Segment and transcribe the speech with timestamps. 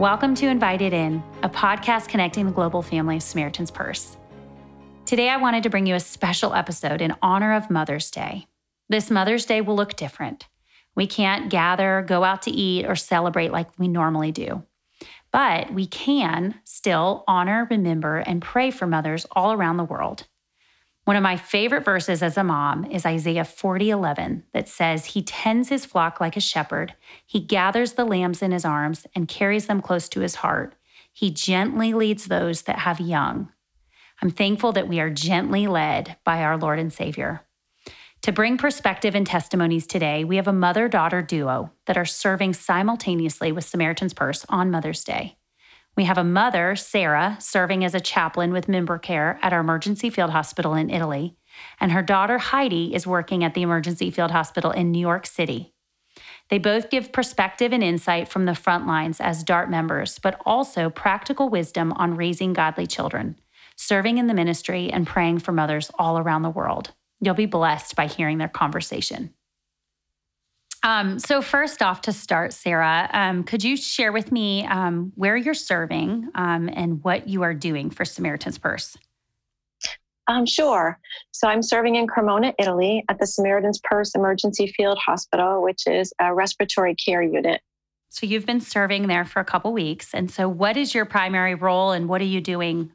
[0.00, 4.16] Welcome to Invited In, a podcast connecting the global family of Samaritan's Purse.
[5.04, 8.46] Today, I wanted to bring you a special episode in honor of Mother's Day.
[8.88, 10.48] This Mother's Day will look different.
[10.96, 14.62] We can't gather, go out to eat, or celebrate like we normally do.
[15.32, 20.26] But we can still honor, remember, and pray for mothers all around the world.
[21.10, 25.68] One of my favorite verses as a mom is Isaiah 40:11 that says, "He tends
[25.68, 26.94] his flock like a shepherd.
[27.26, 30.76] He gathers the lambs in his arms and carries them close to his heart.
[31.12, 33.48] He gently leads those that have young."
[34.22, 37.40] I'm thankful that we are gently led by our Lord and Savior.
[38.22, 42.52] To bring perspective and testimonies today, we have a mother daughter duo that are serving
[42.52, 45.39] simultaneously with Samaritan's Purse on Mother's Day.
[45.96, 50.08] We have a mother, Sarah, serving as a chaplain with member care at our emergency
[50.08, 51.36] field hospital in Italy,
[51.80, 55.74] and her daughter, Heidi, is working at the emergency field hospital in New York City.
[56.48, 60.90] They both give perspective and insight from the front lines as DART members, but also
[60.90, 63.36] practical wisdom on raising godly children,
[63.76, 66.92] serving in the ministry, and praying for mothers all around the world.
[67.20, 69.34] You'll be blessed by hearing their conversation.
[70.82, 75.36] Um, so, first off, to start, Sarah, um, could you share with me um, where
[75.36, 78.96] you're serving um, and what you are doing for Samaritan's Purse?
[80.26, 80.98] Um, sure.
[81.32, 86.14] So, I'm serving in Cremona, Italy at the Samaritan's Purse Emergency Field Hospital, which is
[86.18, 87.60] a respiratory care unit.
[88.08, 90.14] So, you've been serving there for a couple weeks.
[90.14, 92.90] And so, what is your primary role and what are you doing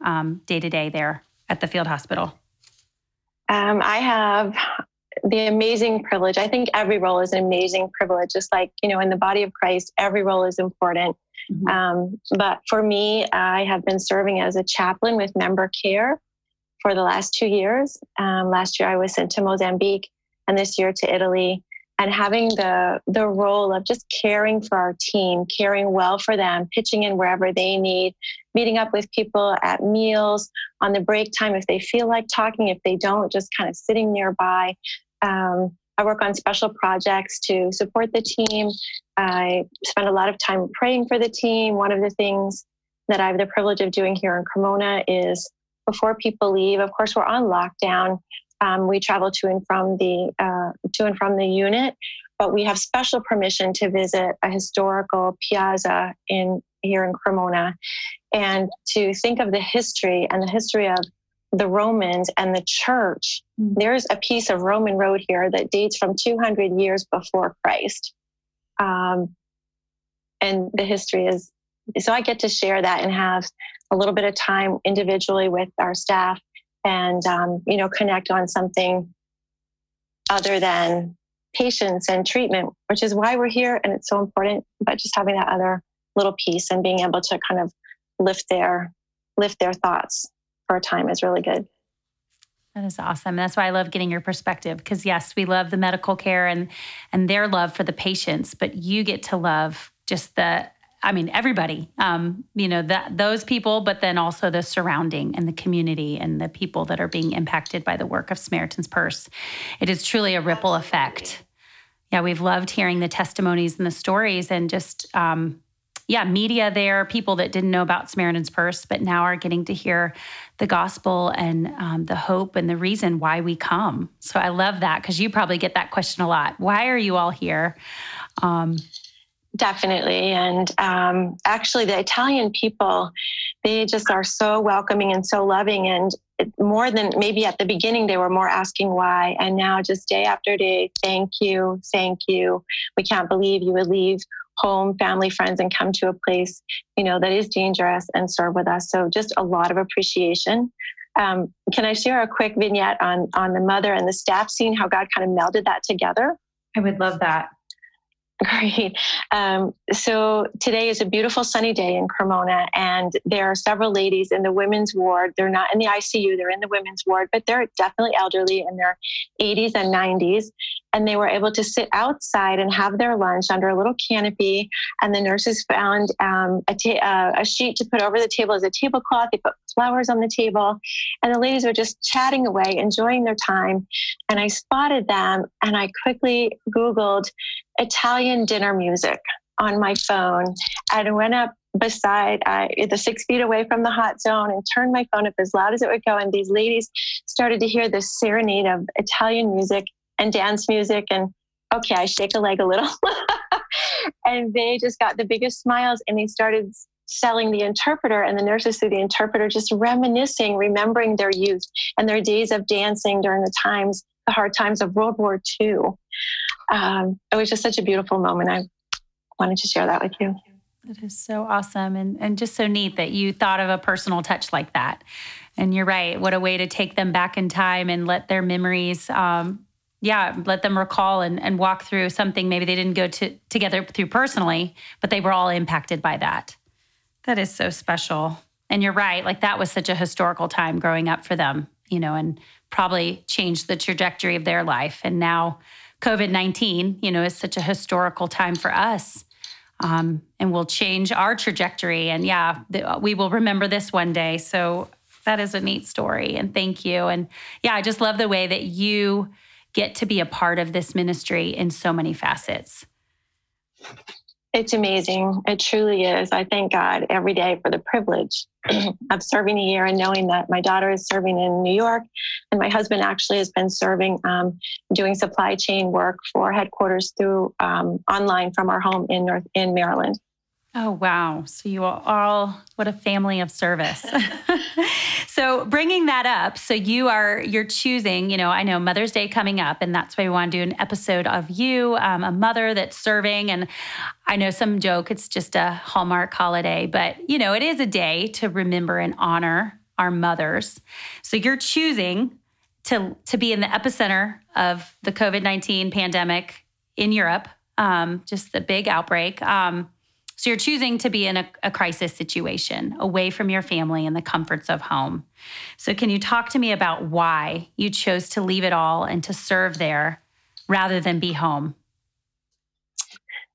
[0.47, 2.33] day to day there at the field hospital?
[3.47, 4.55] Um, I have
[5.27, 6.37] the amazing privilege.
[6.37, 9.43] I think every role is an amazing privilege, just like, you know, in the body
[9.43, 11.15] of Christ, every role is important.
[11.51, 11.67] Mm-hmm.
[11.67, 16.21] Um, but for me, I have been serving as a chaplain with member care
[16.81, 17.97] for the last two years.
[18.19, 20.09] Um, last year, I was sent to Mozambique,
[20.47, 21.63] and this year to Italy.
[21.97, 26.67] And having the the role of just caring for our team, caring well for them,
[26.73, 28.15] pitching in wherever they need,
[28.53, 32.67] meeting up with people at meals, on the break time if they feel like talking,
[32.67, 34.75] if they don't, just kind of sitting nearby,
[35.25, 38.69] um, I work on special projects to support the team.
[39.17, 41.75] I spend a lot of time praying for the team.
[41.75, 42.65] One of the things
[43.07, 45.49] that I have the privilege of doing here in Cremona is
[45.87, 46.79] before people leave.
[46.79, 48.19] Of course, we're on lockdown.
[48.61, 51.95] Um, we travel to and from the uh, to and from the unit,
[52.39, 57.75] but we have special permission to visit a historical piazza in here in Cremona,
[58.33, 60.97] and to think of the history and the history of
[61.57, 63.75] the Romans and the church, mm-hmm.
[63.77, 68.13] there's a piece of Roman road here that dates from 200 years before Christ.
[68.79, 69.35] Um,
[70.41, 71.51] and the history is
[71.99, 73.45] so I get to share that and have
[73.91, 76.41] a little bit of time individually with our staff
[76.83, 79.13] and, um, you know, connect on something
[80.31, 81.15] other than
[81.53, 83.79] patients and treatment, which is why we're here.
[83.83, 85.83] And it's so important, but just having that other
[86.15, 87.71] little piece and being able to kind of
[88.17, 88.91] lift their,
[89.37, 90.25] lift their thoughts
[90.69, 91.67] a time is really good.
[92.75, 93.37] That is awesome.
[93.37, 96.67] That's why I love getting your perspective because yes, we love the medical care and
[97.13, 100.69] and their love for the patients, but you get to love just the
[101.01, 101.89] I mean everybody.
[101.97, 106.41] Um, you know, that those people, but then also the surrounding and the community and
[106.41, 109.29] the people that are being impacted by the work of Samaritan's Purse.
[109.79, 111.43] It is truly a ripple effect.
[112.11, 115.61] Yeah, we've loved hearing the testimonies and the stories and just um,
[116.07, 119.73] yeah, media there, people that didn't know about Samaritan's Purse, but now are getting to
[119.73, 120.13] hear
[120.59, 124.09] the gospel and um, the hope and the reason why we come.
[124.19, 126.59] So I love that because you probably get that question a lot.
[126.59, 127.75] Why are you all here?
[128.41, 128.77] Um,
[129.55, 130.31] Definitely.
[130.31, 133.11] And um, actually, the Italian people,
[133.63, 135.87] they just are so welcoming and so loving.
[135.87, 136.11] And
[136.59, 139.37] more than maybe at the beginning, they were more asking why.
[139.39, 142.65] And now, just day after day, thank you, thank you.
[142.97, 144.19] We can't believe you would leave
[144.57, 146.61] home, family, friends, and come to a place,
[146.97, 148.89] you know, that is dangerous and serve with us.
[148.89, 150.71] So just a lot of appreciation.
[151.17, 154.75] Um, can I share a quick vignette on on the mother and the staff scene,
[154.75, 156.35] how God kind of melded that together?
[156.75, 157.47] I would love that.
[158.43, 158.97] Great.
[159.31, 164.31] Um, so today is a beautiful sunny day in Cremona, and there are several ladies
[164.31, 165.33] in the women's ward.
[165.37, 168.77] They're not in the ICU, they're in the women's ward, but they're definitely elderly in
[168.77, 168.97] their
[169.39, 170.45] 80s and 90s.
[170.93, 174.69] And they were able to sit outside and have their lunch under a little canopy.
[175.01, 178.55] And the nurses found um, a, ta- uh, a sheet to put over the table
[178.55, 179.27] as a tablecloth.
[179.31, 180.79] They put flowers on the table,
[181.21, 183.85] and the ladies were just chatting away, enjoying their time.
[184.29, 187.29] And I spotted them, and I quickly Googled
[187.77, 189.19] Italian dinner music
[189.59, 190.53] on my phone
[190.93, 194.91] and went up beside I, the six feet away from the hot zone and turned
[194.91, 196.17] my phone up as loud as it would go.
[196.17, 196.89] And these ladies
[197.25, 199.85] started to hear this serenade of Italian music
[200.17, 201.05] and dance music.
[201.09, 201.29] And
[201.73, 202.89] okay, I shake a leg a little.
[204.25, 206.71] and they just got the biggest smiles and they started
[207.07, 211.61] selling the interpreter and the nurses through the interpreter just reminiscing remembering their youth
[211.99, 215.75] and their days of dancing during the times the hard times of world war ii
[216.71, 218.63] um, it was just such a beautiful moment i
[219.39, 220.35] wanted to share that with you
[220.85, 224.21] that is so awesome and, and just so neat that you thought of a personal
[224.21, 225.03] touch like that
[225.57, 228.41] and you're right what a way to take them back in time and let their
[228.41, 229.65] memories um,
[230.05, 233.83] yeah, let them recall and, and walk through something maybe they didn't go to, together
[233.83, 236.55] through personally, but they were all impacted by that.
[237.23, 238.37] That is so special.
[238.69, 241.99] And you're right, like that was such a historical time growing up for them, you
[241.99, 242.39] know, and
[242.69, 245.01] probably changed the trajectory of their life.
[245.03, 245.59] And now
[246.01, 249.25] COVID 19, you know, is such a historical time for us
[249.79, 252.09] um, and will change our trajectory.
[252.09, 254.37] And yeah, the, we will remember this one day.
[254.37, 254.89] So
[255.25, 256.35] that is a neat story.
[256.35, 257.07] And thank you.
[257.07, 257.27] And
[257.63, 259.29] yeah, I just love the way that you
[259.73, 262.85] get to be a part of this ministry in so many facets.
[264.55, 265.41] It's amazing.
[265.47, 266.31] It truly is.
[266.31, 268.45] I thank God every day for the privilege
[269.11, 272.03] of serving a year and knowing that my daughter is serving in New York,
[272.53, 274.57] and my husband actually has been serving, um,
[274.93, 279.73] doing supply chain work for headquarters through um, online from our home in North in
[279.73, 280.17] Maryland.
[280.77, 281.43] Oh, wow.
[281.45, 284.05] So you are all, what a family of service.
[285.27, 289.29] so bringing that up, so you are, you're choosing, you know, I know Mother's Day
[289.29, 292.31] coming up, and that's why we want to do an episode of you, um, a
[292.31, 293.51] mother that's serving.
[293.51, 293.69] And
[294.27, 297.85] I know some joke it's just a Hallmark holiday, but, you know, it is a
[297.85, 300.81] day to remember and honor our mothers.
[301.21, 302.37] So you're choosing
[302.83, 306.65] to, to be in the epicenter of the COVID 19 pandemic
[306.97, 309.41] in Europe, um, just the big outbreak.
[309.41, 309.89] Um,
[310.35, 314.15] so you're choosing to be in a, a, crisis situation away from your family and
[314.15, 315.25] the comforts of home.
[315.77, 319.23] So, can you talk to me about why you chose to leave it all and
[319.23, 320.21] to serve there
[320.67, 321.75] rather than be home?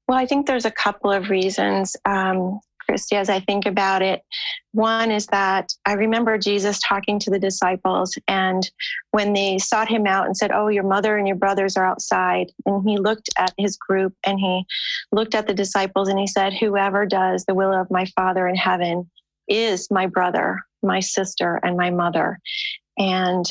[0.09, 1.97] Well, I think there's a couple of reasons.
[2.05, 2.61] Um,
[2.91, 4.25] Christy, as I think about it.
[4.73, 8.69] One is that I remember Jesus talking to the disciples, and
[9.13, 12.51] when they sought him out and said, Oh, your mother and your brothers are outside,
[12.67, 14.65] and he looked at his group and he
[15.13, 18.57] looked at the disciples and he said, Whoever does the will of my Father in
[18.57, 19.09] heaven
[19.47, 22.41] is my brother, my sister, and my mother.
[22.99, 23.45] And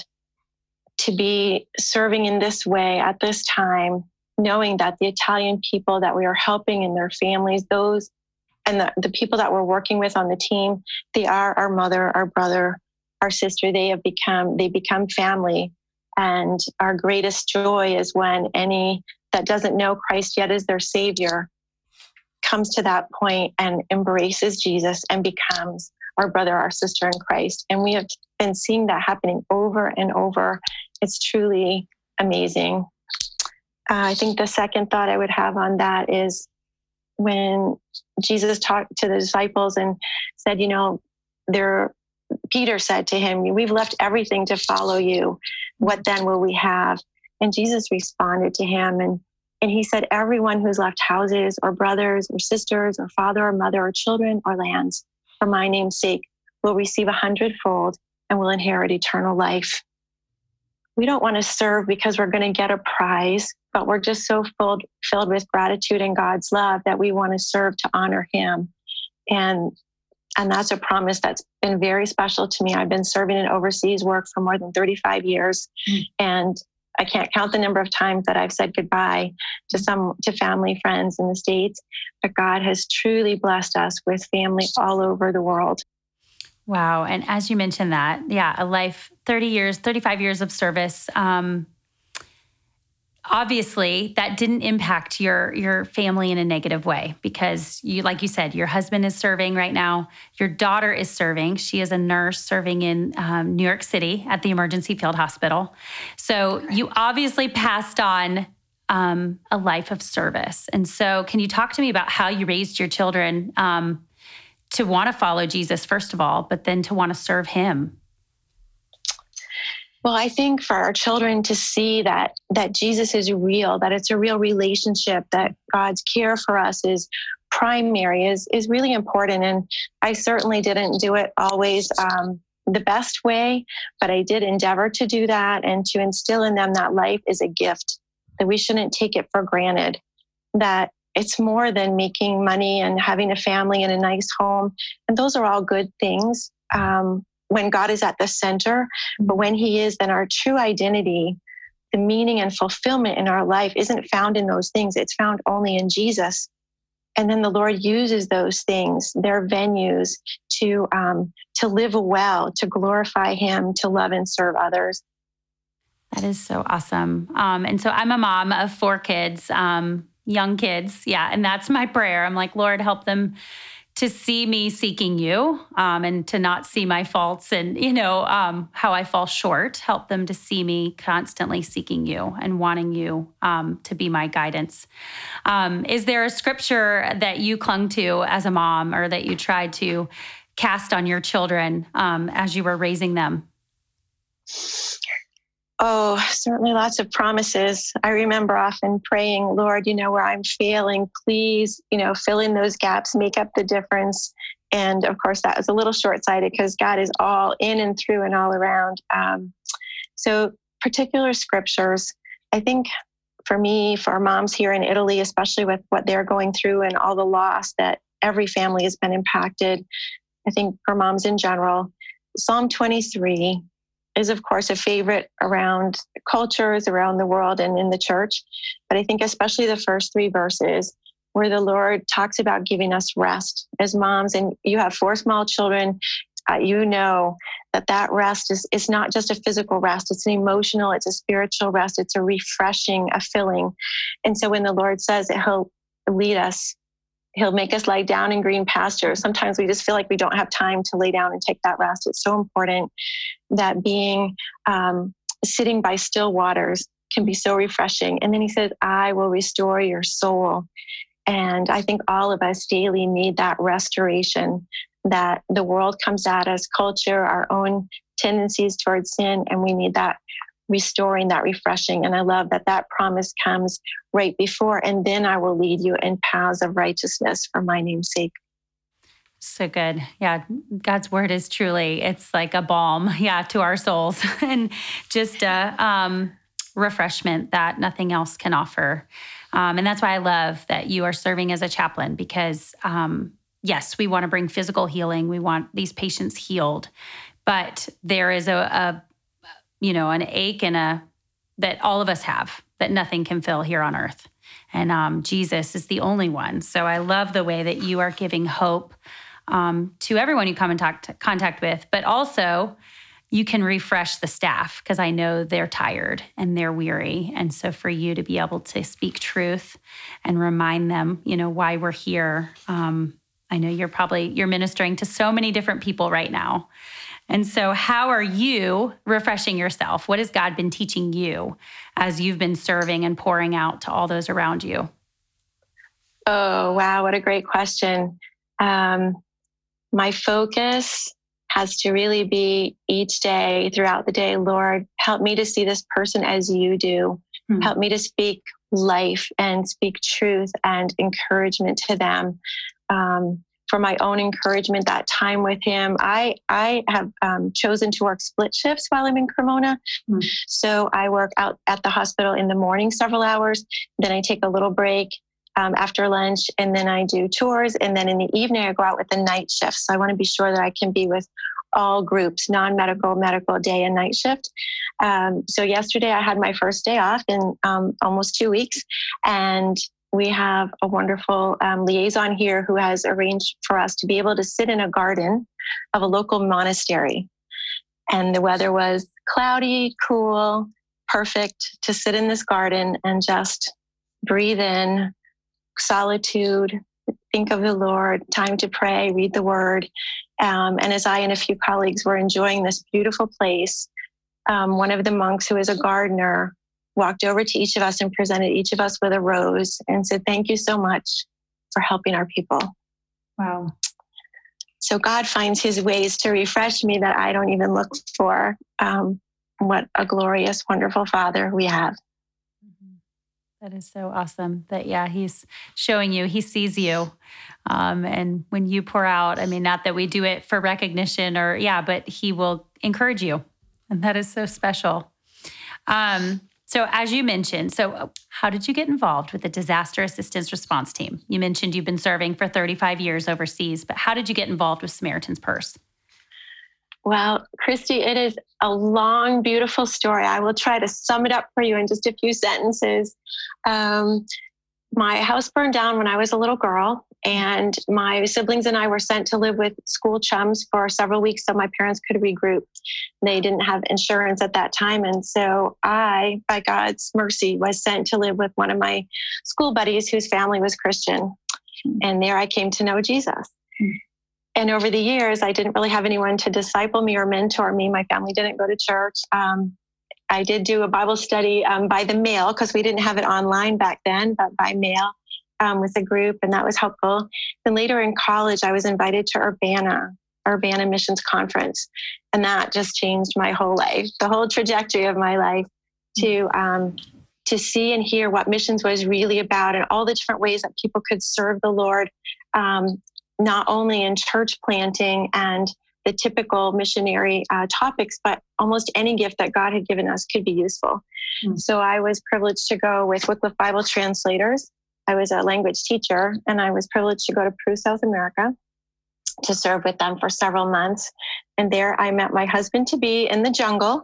[0.97, 4.03] to be serving in this way at this time,
[4.37, 8.09] knowing that the Italian people that we are helping and their families, those
[8.69, 10.83] and the, the people that we're working with on the team,
[11.15, 12.79] they are our mother, our brother,
[13.21, 13.71] our sister.
[13.71, 15.71] They have become, they become family.
[16.17, 19.01] And our greatest joy is when any
[19.31, 21.49] that doesn't know Christ yet as their savior
[22.43, 27.65] comes to that point and embraces Jesus and becomes our brother, our sister in Christ.
[27.69, 28.05] And we have
[28.37, 30.59] been seeing that happening over and over.
[31.01, 31.87] It's truly
[32.19, 32.85] amazing.
[33.89, 36.47] Uh, I think the second thought I would have on that is
[37.19, 37.75] when
[38.23, 39.97] Jesus talked to the disciples and
[40.37, 41.01] said, you know,
[41.47, 41.93] there
[42.49, 45.37] Peter said to him, We've left everything to follow you.
[45.79, 46.99] What then will we have?
[47.41, 49.19] And Jesus responded to him and
[49.61, 53.85] and he said, Everyone who's left houses or brothers or sisters or father or mother
[53.85, 55.03] or children or lands
[55.39, 56.21] for my name's sake
[56.63, 57.97] will receive a hundredfold
[58.29, 59.83] and will inherit eternal life.
[60.95, 64.25] We don't want to serve because we're going to get a prize but we're just
[64.25, 68.27] so filled filled with gratitude and God's love that we want to serve to honor
[68.31, 68.69] him
[69.29, 69.71] and
[70.37, 72.73] and that's a promise that's been very special to me.
[72.73, 76.03] I've been serving in overseas work for more than 35 years mm.
[76.19, 76.57] and
[76.99, 79.33] I can't count the number of times that I've said goodbye
[79.69, 81.81] to some to family friends in the states
[82.21, 85.81] but God has truly blessed us with family all over the world.
[86.65, 91.09] Wow, and as you mentioned that, yeah, a life 30 years, 35 years of service
[91.15, 91.65] um
[93.25, 98.27] obviously that didn't impact your your family in a negative way because you like you
[98.27, 100.09] said your husband is serving right now.
[100.35, 101.57] Your daughter is serving.
[101.57, 105.73] She is a nurse serving in um, new york city at the emergency field hospital.
[106.15, 108.47] So you obviously passed on
[108.89, 110.67] um, a life of service.
[110.73, 114.05] And so can you talk to me about how you raised your children um,
[114.71, 117.98] to want to follow jesus first of all but then to want to serve him
[120.03, 124.11] well, I think for our children to see that that Jesus is real, that it's
[124.11, 127.09] a real relationship, that God's care for us is
[127.51, 129.43] primary is is really important.
[129.43, 129.69] And
[130.01, 133.65] I certainly didn't do it always um, the best way,
[133.99, 137.41] but I did endeavor to do that and to instill in them that life is
[137.41, 137.99] a gift,
[138.37, 139.99] that we shouldn't take it for granted,
[140.53, 144.73] that it's more than making money and having a family and a nice home.
[145.07, 146.51] And those are all good things.
[146.73, 148.87] Um, when God is at the center,
[149.19, 151.35] but when He is, then our true identity,
[151.91, 154.95] the meaning and fulfillment in our life isn't found in those things.
[154.95, 156.47] It's found only in Jesus.
[157.17, 160.11] and then the Lord uses those things, their venues,
[160.61, 165.01] to um, to live well, to glorify Him, to love and serve others.
[166.13, 167.29] That is so awesome.
[167.35, 171.03] Um, and so I'm a mom of four kids, um, young kids.
[171.05, 171.29] Yeah.
[171.31, 172.25] And that's my prayer.
[172.25, 173.35] I'm like, Lord, help them
[173.95, 178.23] to see me seeking you um, and to not see my faults and, you know,
[178.25, 179.77] um, how I fall short.
[179.77, 184.27] Help them to see me constantly seeking you and wanting you um, to be my
[184.27, 184.87] guidance.
[185.45, 189.35] Um, is there a scripture that you clung to as a mom or that you
[189.35, 190.07] tried to
[190.55, 193.49] cast on your children um, as you were raising them?
[195.81, 197.93] Oh, certainly lots of promises.
[198.03, 202.53] I remember often praying, Lord, you know, where I'm failing, please, you know, fill in
[202.53, 204.33] those gaps, make up the difference.
[204.73, 207.97] And of course, that was a little short sighted because God is all in and
[207.97, 209.01] through and all around.
[209.15, 209.53] Um,
[210.15, 212.13] so, particular scriptures,
[212.51, 212.87] I think
[213.45, 217.15] for me, for moms here in Italy, especially with what they're going through and all
[217.15, 219.85] the loss that every family has been impacted,
[220.45, 221.91] I think for moms in general,
[222.37, 223.61] Psalm 23
[224.19, 225.97] is, of course, a favorite around
[226.29, 228.43] cultures around the world and in the church.
[228.89, 230.93] But I think, especially the first three verses,
[231.33, 235.45] where the Lord talks about giving us rest as moms, and you have four small
[235.45, 235.99] children.
[236.49, 237.37] Uh, you know
[237.73, 241.11] that that rest is, is not just a physical rest it's an emotional it's a
[241.11, 243.69] spiritual rest it's a refreshing a filling
[244.23, 245.69] and so when the lord says that he'll
[246.09, 246.75] lead us
[247.39, 249.19] He'll make us lie down in green pastures.
[249.19, 251.79] Sometimes we just feel like we don't have time to lay down and take that
[251.79, 252.05] rest.
[252.05, 252.91] It's so important
[253.49, 255.13] that being um,
[255.45, 258.21] sitting by still waters can be so refreshing.
[258.21, 260.65] And then he says, I will restore your soul.
[261.25, 264.67] And I think all of us daily need that restoration
[265.05, 269.93] that the world comes at us, culture, our own tendencies towards sin, and we need
[269.93, 270.17] that
[270.69, 272.05] restoring, that refreshing.
[272.05, 273.79] And I love that that promise comes
[274.13, 278.11] right before, and then I will lead you in paths of righteousness for my name's
[278.15, 278.33] sake.
[279.39, 280.01] So good.
[280.19, 280.43] Yeah.
[280.81, 284.71] God's word is truly, it's like a balm, yeah, to our souls and
[285.09, 286.33] just a um,
[286.75, 289.07] refreshment that nothing else can offer.
[289.53, 293.33] Um, and that's why I love that you are serving as a chaplain because, um,
[293.63, 295.29] yes, we want to bring physical healing.
[295.29, 296.89] We want these patients healed,
[297.45, 299.03] but there is a, a
[299.79, 301.03] you know, an ache and a
[301.57, 304.27] that all of us have that nothing can fill here on earth.
[304.71, 306.61] And um, Jesus is the only one.
[306.61, 308.93] So I love the way that you are giving hope
[309.47, 312.77] um, to everyone you come in talk, contact with, but also
[313.31, 317.31] you can refresh the staff because I know they're tired and they're weary.
[317.35, 319.77] And so for you to be able to speak truth
[320.23, 322.49] and remind them, you know, why we're here.
[322.67, 323.19] Um,
[323.51, 326.69] I know you're probably you're ministering to so many different people right now.
[327.29, 330.07] And so, how are you refreshing yourself?
[330.07, 331.57] What has God been teaching you
[331.95, 334.89] as you've been serving and pouring out to all those around you?
[336.25, 337.03] Oh, wow.
[337.03, 338.19] What a great question.
[338.59, 339.15] Um,
[339.91, 341.13] my focus
[341.51, 345.83] has to really be each day throughout the day, Lord, help me to see this
[345.95, 347.21] person as you do.
[347.51, 347.61] Mm-hmm.
[347.61, 352.39] Help me to speak life and speak truth and encouragement to them.
[352.89, 355.95] Um, for my own encouragement that time with him.
[355.99, 359.79] I i have um, chosen to work split shifts while i'm in cremona.
[360.09, 360.23] Mm.
[360.47, 363.65] so i work out at the hospital in the morning several hours.
[363.97, 365.09] Then i take a little break
[365.55, 368.83] um, after lunch and then i do tours and then in the evening i go
[368.83, 371.07] out with the night shift so i want to be sure that i can be
[371.07, 371.27] with
[371.73, 374.49] all groups non-medical medical day and night shift.
[375.01, 378.81] Um, so yesterday i had my first day off in um, almost two weeks.
[379.25, 379.77] And
[380.11, 384.35] we have a wonderful um, liaison here who has arranged for us to be able
[384.35, 385.47] to sit in a garden
[385.93, 387.27] of a local monastery.
[388.11, 390.67] And the weather was cloudy, cool,
[391.07, 393.71] perfect to sit in this garden and just
[394.23, 395.13] breathe in
[395.77, 396.79] solitude,
[397.31, 399.87] think of the Lord, time to pray, read the word.
[400.41, 403.87] Um, and as I and a few colleagues were enjoying this beautiful place,
[404.49, 406.55] um, one of the monks who is a gardener
[406.95, 410.05] walked over to each of us and presented each of us with a rose and
[410.05, 411.25] said, Thank you so much
[411.71, 412.59] for helping our people.
[413.37, 413.73] Wow.
[414.79, 418.57] So God finds his ways to refresh me that I don't even look for.
[418.79, 419.19] Um,
[419.59, 421.95] what a glorious, wonderful Father we have.
[422.65, 422.95] Mm-hmm.
[423.61, 424.65] That is so awesome.
[424.69, 427.11] That, yeah, he's showing you, he sees you.
[427.65, 431.37] Um, and when you pour out, I mean, not that we do it for recognition
[431.37, 433.43] or, yeah, but he will encourage you.
[433.89, 435.11] And that is so special.
[435.87, 440.03] Um, so, as you mentioned, so uh, how did you get involved with the disaster
[440.03, 441.19] assistance response team?
[441.27, 444.83] You mentioned you've been serving for 35 years overseas, but how did you get involved
[444.83, 445.79] with Samaritan's Purse?
[447.03, 450.23] Well, Christy, it is a long, beautiful story.
[450.25, 453.15] I will try to sum it up for you in just a few sentences.
[453.65, 454.27] Um,
[454.93, 458.87] my house burned down when I was a little girl, and my siblings and I
[458.87, 462.61] were sent to live with school chums for several weeks so my parents could regroup.
[463.21, 465.03] They didn't have insurance at that time.
[465.03, 469.05] And so I, by God's mercy, was sent to live with one of my
[469.43, 471.33] school buddies whose family was Christian.
[472.01, 473.49] And there I came to know Jesus.
[474.55, 477.89] And over the years, I didn't really have anyone to disciple me or mentor me.
[477.89, 479.15] My family didn't go to church.
[479.31, 479.77] Um,
[480.29, 483.25] I did do a Bible study um, by the mail because we didn't have it
[483.25, 485.11] online back then, but by mail
[485.59, 487.27] um, with a group, and that was helpful.
[487.65, 490.11] Then later in college, I was invited to Urbana,
[490.47, 491.89] Urbana Missions Conference,
[492.33, 495.65] and that just changed my whole life, the whole trajectory of my life.
[496.17, 496.95] To um,
[497.45, 500.71] to see and hear what missions was really about, and all the different ways that
[500.81, 502.09] people could serve the Lord,
[502.53, 503.01] um,
[503.39, 505.67] not only in church planting and
[506.05, 510.43] the typical missionary uh, topics, but almost any gift that God had given us could
[510.43, 511.03] be useful.
[511.45, 511.55] Mm-hmm.
[511.57, 514.71] So I was privileged to go with Wycliffe Bible translators
[515.09, 518.53] I was a language teacher and I was privileged to go to Peru, South America
[519.43, 521.11] to serve with them for several months.
[521.57, 524.03] And there I met my husband to be in the jungle,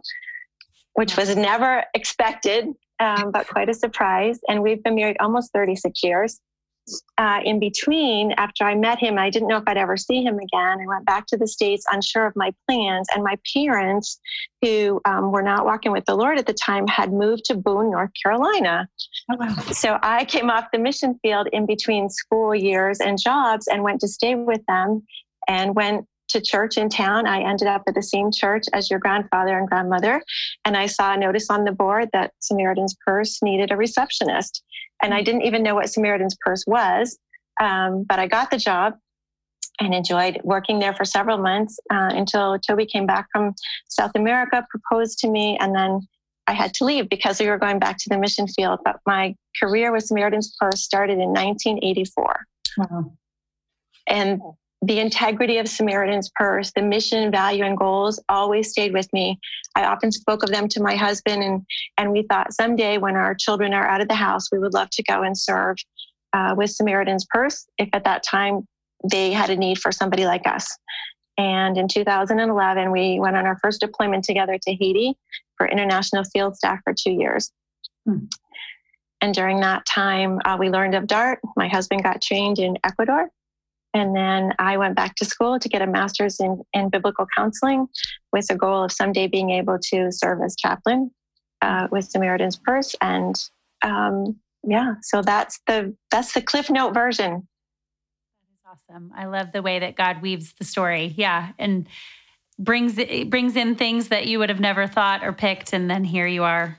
[0.94, 2.66] which was never expected,
[2.98, 4.40] um, but quite a surprise.
[4.48, 6.40] And we've been married almost 36 years
[7.18, 10.38] uh, in between, after I met him, I didn't know if I'd ever see him
[10.38, 10.78] again.
[10.80, 13.08] I went back to the States unsure of my plans.
[13.14, 14.20] And my parents,
[14.62, 17.90] who um, were not walking with the Lord at the time, had moved to Boone,
[17.90, 18.88] North Carolina.
[19.30, 19.54] Oh, wow.
[19.72, 24.00] So I came off the mission field in between school years and jobs and went
[24.00, 25.02] to stay with them
[25.48, 27.26] and went to church in town.
[27.26, 30.22] I ended up at the same church as your grandfather and grandmother.
[30.64, 34.62] And I saw a notice on the board that Samaritan's Purse needed a receptionist.
[35.02, 37.18] And I didn't even know what Samaritan's Purse was,
[37.60, 38.94] um, but I got the job
[39.80, 43.54] and enjoyed working there for several months uh, until Toby came back from
[43.88, 46.00] South America, proposed to me, and then
[46.46, 48.80] I had to leave because we were going back to the mission field.
[48.84, 52.46] But my career with Samaritan's Purse started in 1984.
[52.78, 53.12] Wow.
[54.06, 54.40] And
[54.82, 59.38] the integrity of Samaritan's Purse, the mission, value, and goals always stayed with me.
[59.74, 63.34] I often spoke of them to my husband, and, and we thought someday when our
[63.34, 65.76] children are out of the house, we would love to go and serve
[66.32, 68.66] uh, with Samaritan's Purse if at that time
[69.10, 70.76] they had a need for somebody like us.
[71.38, 75.16] And in 2011, we went on our first deployment together to Haiti
[75.56, 77.50] for international field staff for two years.
[78.06, 78.26] Hmm.
[79.20, 81.40] And during that time, uh, we learned of DART.
[81.56, 83.30] My husband got trained in Ecuador
[83.96, 87.88] and then I went back to school to get a master's in, in biblical counseling
[88.32, 91.10] with the goal of someday being able to serve as chaplain
[91.62, 92.94] uh, with Samaritan's Purse.
[93.00, 93.34] And
[93.82, 97.48] um, yeah, so that's the that's the Cliff Note version.
[98.42, 99.12] That is awesome.
[99.16, 101.14] I love the way that God weaves the story.
[101.16, 101.88] Yeah, and
[102.58, 102.94] brings
[103.26, 106.42] brings in things that you would have never thought or picked, and then here you
[106.44, 106.78] are.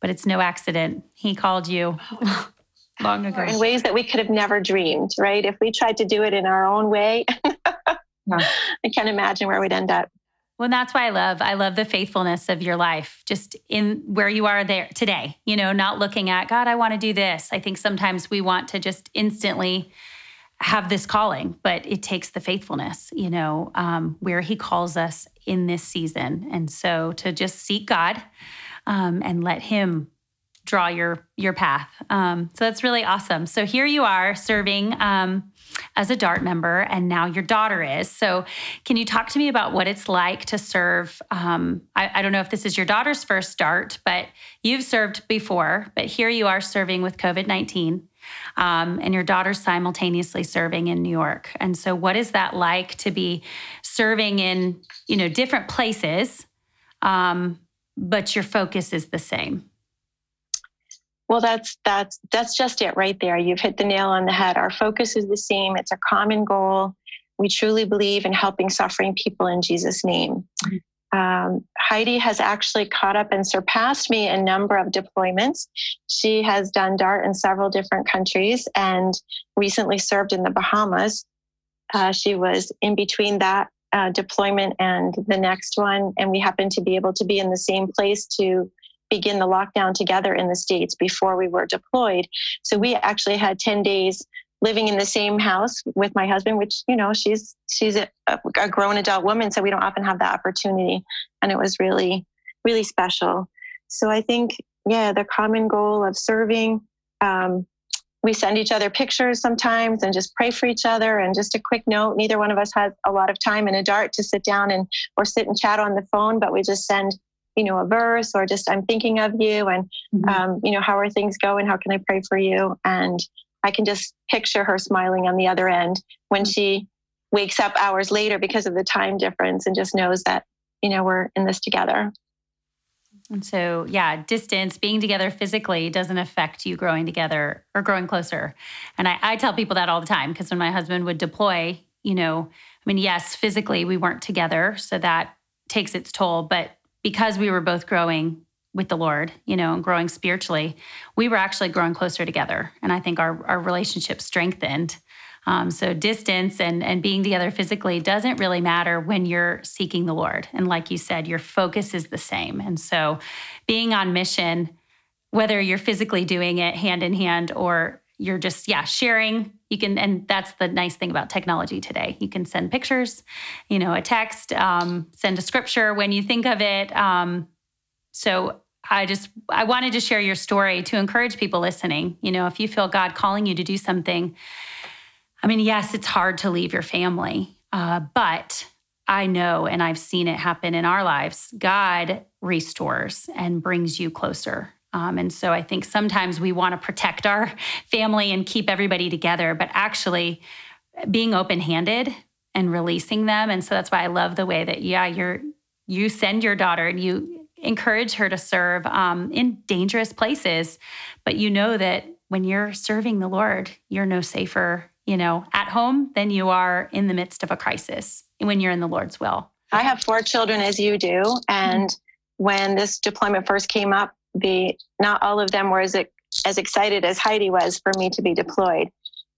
[0.00, 1.04] But it's no accident.
[1.14, 1.98] He called you.
[3.00, 3.42] Long ago.
[3.42, 5.44] In ways that we could have never dreamed right?
[5.44, 8.38] If we tried to do it in our own way yeah.
[8.84, 10.08] i can't imagine where we'd end up.
[10.58, 14.28] Well that's why i love i love the faithfulness of your life just in where
[14.28, 17.48] you are there today you know not looking at god i want to do this.
[17.52, 19.92] I think sometimes we want to just instantly
[20.60, 25.28] have this calling but it takes the faithfulness you know um, where he calls us
[25.48, 26.48] in this season.
[26.52, 28.22] And so to just seek god
[28.86, 30.08] um, and let him
[30.68, 31.88] draw your your path.
[32.10, 33.46] Um, so that's really awesome.
[33.46, 35.50] So here you are serving um,
[35.96, 38.10] as a DART member, and now your daughter is.
[38.10, 38.44] So
[38.84, 41.20] can you talk to me about what it's like to serve?
[41.30, 44.26] Um, I, I, don't know if this is your daughter's first DART, but
[44.62, 45.86] you've served before.
[45.96, 48.08] But here you are serving with COVID nineteen.
[48.58, 51.50] Um, and your daughter's simultaneously serving in New York.
[51.60, 53.42] And so, what is that like to be
[53.82, 56.44] serving in, you know, different places,
[57.00, 57.58] um,
[57.96, 59.67] but your focus is the same?
[61.28, 63.36] Well, that's that's that's just it right there.
[63.36, 64.56] You've hit the nail on the head.
[64.56, 65.76] Our focus is the same.
[65.76, 66.94] It's a common goal.
[67.38, 70.44] We truly believe in helping suffering people in Jesus' name.
[71.12, 75.68] Um, Heidi has actually caught up and surpassed me in number of deployments.
[76.08, 79.14] She has done DART in several different countries and
[79.56, 81.24] recently served in the Bahamas.
[81.94, 86.72] Uh, she was in between that uh, deployment and the next one, and we happened
[86.72, 88.70] to be able to be in the same place to
[89.10, 92.26] begin the lockdown together in the States before we were deployed.
[92.62, 94.26] So we actually had 10 days
[94.60, 98.68] living in the same house with my husband, which, you know, she's, she's a, a
[98.68, 99.50] grown adult woman.
[99.50, 101.04] So we don't often have that opportunity.
[101.42, 102.26] And it was really,
[102.64, 103.48] really special.
[103.86, 104.56] So I think,
[104.88, 106.80] yeah, the common goal of serving,
[107.20, 107.66] um,
[108.22, 111.60] we send each other pictures sometimes and just pray for each other and just a
[111.60, 114.22] quick note neither one of us has a lot of time in a dart to
[114.22, 117.18] sit down and or sit and chat on the phone but we just send
[117.58, 120.28] you know, a verse or just I'm thinking of you and, mm-hmm.
[120.28, 121.66] um, you know, how are things going?
[121.66, 122.78] How can I pray for you?
[122.84, 123.18] And
[123.64, 126.54] I can just picture her smiling on the other end when mm.
[126.54, 126.86] she
[127.32, 130.44] wakes up hours later because of the time difference and just knows that,
[130.82, 132.12] you know, we're in this together.
[133.30, 138.54] And so, yeah, distance, being together physically doesn't affect you growing together or growing closer.
[138.96, 141.80] And I, I tell people that all the time because when my husband would deploy,
[142.04, 144.76] you know, I mean, yes, physically we weren't together.
[144.78, 145.34] So that
[145.68, 146.44] takes its toll.
[146.44, 146.70] But
[147.02, 148.42] because we were both growing
[148.74, 150.76] with the Lord, you know, and growing spiritually,
[151.16, 152.72] we were actually growing closer together.
[152.82, 154.96] And I think our, our relationship strengthened.
[155.46, 160.14] Um, so distance and and being together physically doesn't really matter when you're seeking the
[160.14, 160.46] Lord.
[160.52, 162.60] And like you said, your focus is the same.
[162.60, 163.18] And so
[163.66, 164.76] being on mission,
[165.30, 169.98] whether you're physically doing it hand in hand or you're just yeah sharing you can
[169.98, 172.16] and that's the nice thing about technology today.
[172.20, 173.22] You can send pictures
[173.68, 176.94] you know a text um, send a scripture when you think of it.
[176.96, 177.48] Um,
[178.12, 182.16] so i just i wanted to share your story to encourage people listening.
[182.22, 184.34] You know if you feel god calling you to do something
[185.42, 188.66] i mean yes it's hard to leave your family uh, but
[189.06, 191.52] i know and i've seen it happen in our lives.
[191.58, 196.84] God restores and brings you closer um, and so I think sometimes we want to
[196.84, 197.52] protect our
[197.90, 200.40] family and keep everybody together, but actually
[201.10, 202.14] being open handed
[202.54, 203.50] and releasing them.
[203.50, 205.40] And so that's why I love the way that, yeah, you're,
[205.86, 210.78] you send your daughter and you encourage her to serve um, in dangerous places.
[211.24, 215.68] But you know that when you're serving the Lord, you're no safer, you know, at
[215.68, 219.20] home than you are in the midst of a crisis when you're in the Lord's
[219.20, 219.50] will.
[219.70, 221.22] I have four children as you do.
[221.48, 222.44] And mm-hmm.
[222.44, 225.96] when this deployment first came up, the not all of them were as
[226.46, 228.88] as excited as Heidi was for me to be deployed.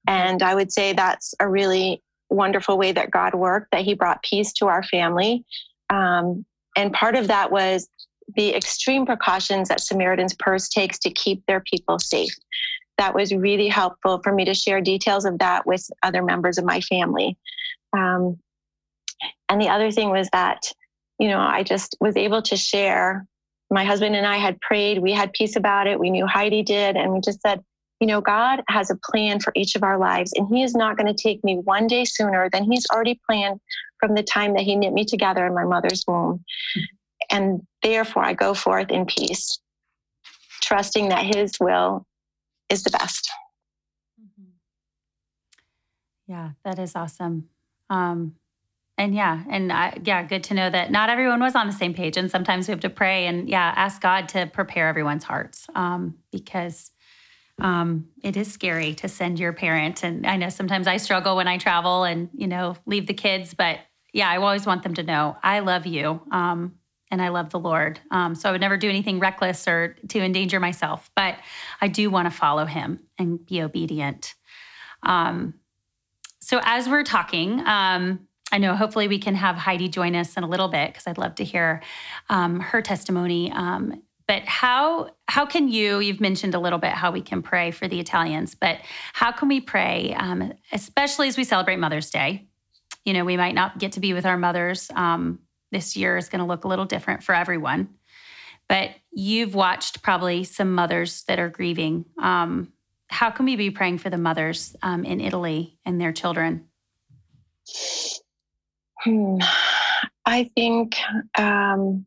[0.07, 4.22] And I would say that's a really wonderful way that God worked, that He brought
[4.22, 5.44] peace to our family.
[5.90, 6.44] Um,
[6.76, 7.88] and part of that was
[8.37, 12.35] the extreme precautions that Samaritan's Purse takes to keep their people safe.
[12.98, 16.64] That was really helpful for me to share details of that with other members of
[16.64, 17.37] my family.
[17.92, 18.38] Um,
[19.48, 20.70] and the other thing was that,
[21.18, 23.26] you know, I just was able to share
[23.70, 25.00] my husband and I had prayed.
[25.00, 25.98] We had peace about it.
[25.98, 26.96] We knew Heidi did.
[26.96, 27.62] And we just said,
[28.00, 30.96] you know, God has a plan for each of our lives, and He is not
[30.96, 33.61] going to take me one day sooner than He's already planned
[33.98, 36.42] from the time that He knit me together in my mother's womb.
[37.30, 39.61] And therefore, I go forth in peace,
[40.62, 42.06] trusting that His will
[42.70, 43.30] is the best.
[44.18, 44.50] Mm-hmm.
[46.26, 47.50] Yeah, that is awesome.
[47.90, 48.37] Um,
[49.00, 51.94] and yeah, and I, yeah, good to know that not everyone was on the same
[51.94, 55.66] page, and sometimes we have to pray and yeah, ask God to prepare everyone's hearts
[55.74, 56.90] um, because
[57.58, 60.04] um, it is scary to send your parent.
[60.04, 63.54] And I know sometimes I struggle when I travel and you know leave the kids,
[63.54, 63.78] but
[64.12, 66.74] yeah, I always want them to know I love you um,
[67.10, 67.98] and I love the Lord.
[68.10, 71.36] Um, so I would never do anything reckless or to endanger myself, but
[71.80, 74.34] I do want to follow Him and be obedient.
[75.02, 75.54] Um,
[76.42, 80.42] so as we're talking, um, I know hopefully we can have Heidi join us in
[80.42, 81.82] a little bit because I'd love to hear
[82.28, 83.52] um, her testimony.
[83.52, 85.98] Um, but how how can you?
[85.98, 88.78] You've mentioned a little bit how we can pray for the Italians, but
[89.12, 92.46] how can we pray, um, especially as we celebrate Mother's Day?
[93.04, 94.88] You know, we might not get to be with our mothers.
[94.94, 95.40] Um,
[95.72, 97.88] this year is going to look a little different for everyone,
[98.68, 102.04] but you've watched probably some mothers that are grieving.
[102.20, 102.72] Um,
[103.08, 106.66] how can we be praying for the mothers um, in Italy and their children?
[109.02, 109.38] Hmm.
[110.26, 110.96] I think
[111.38, 112.06] um,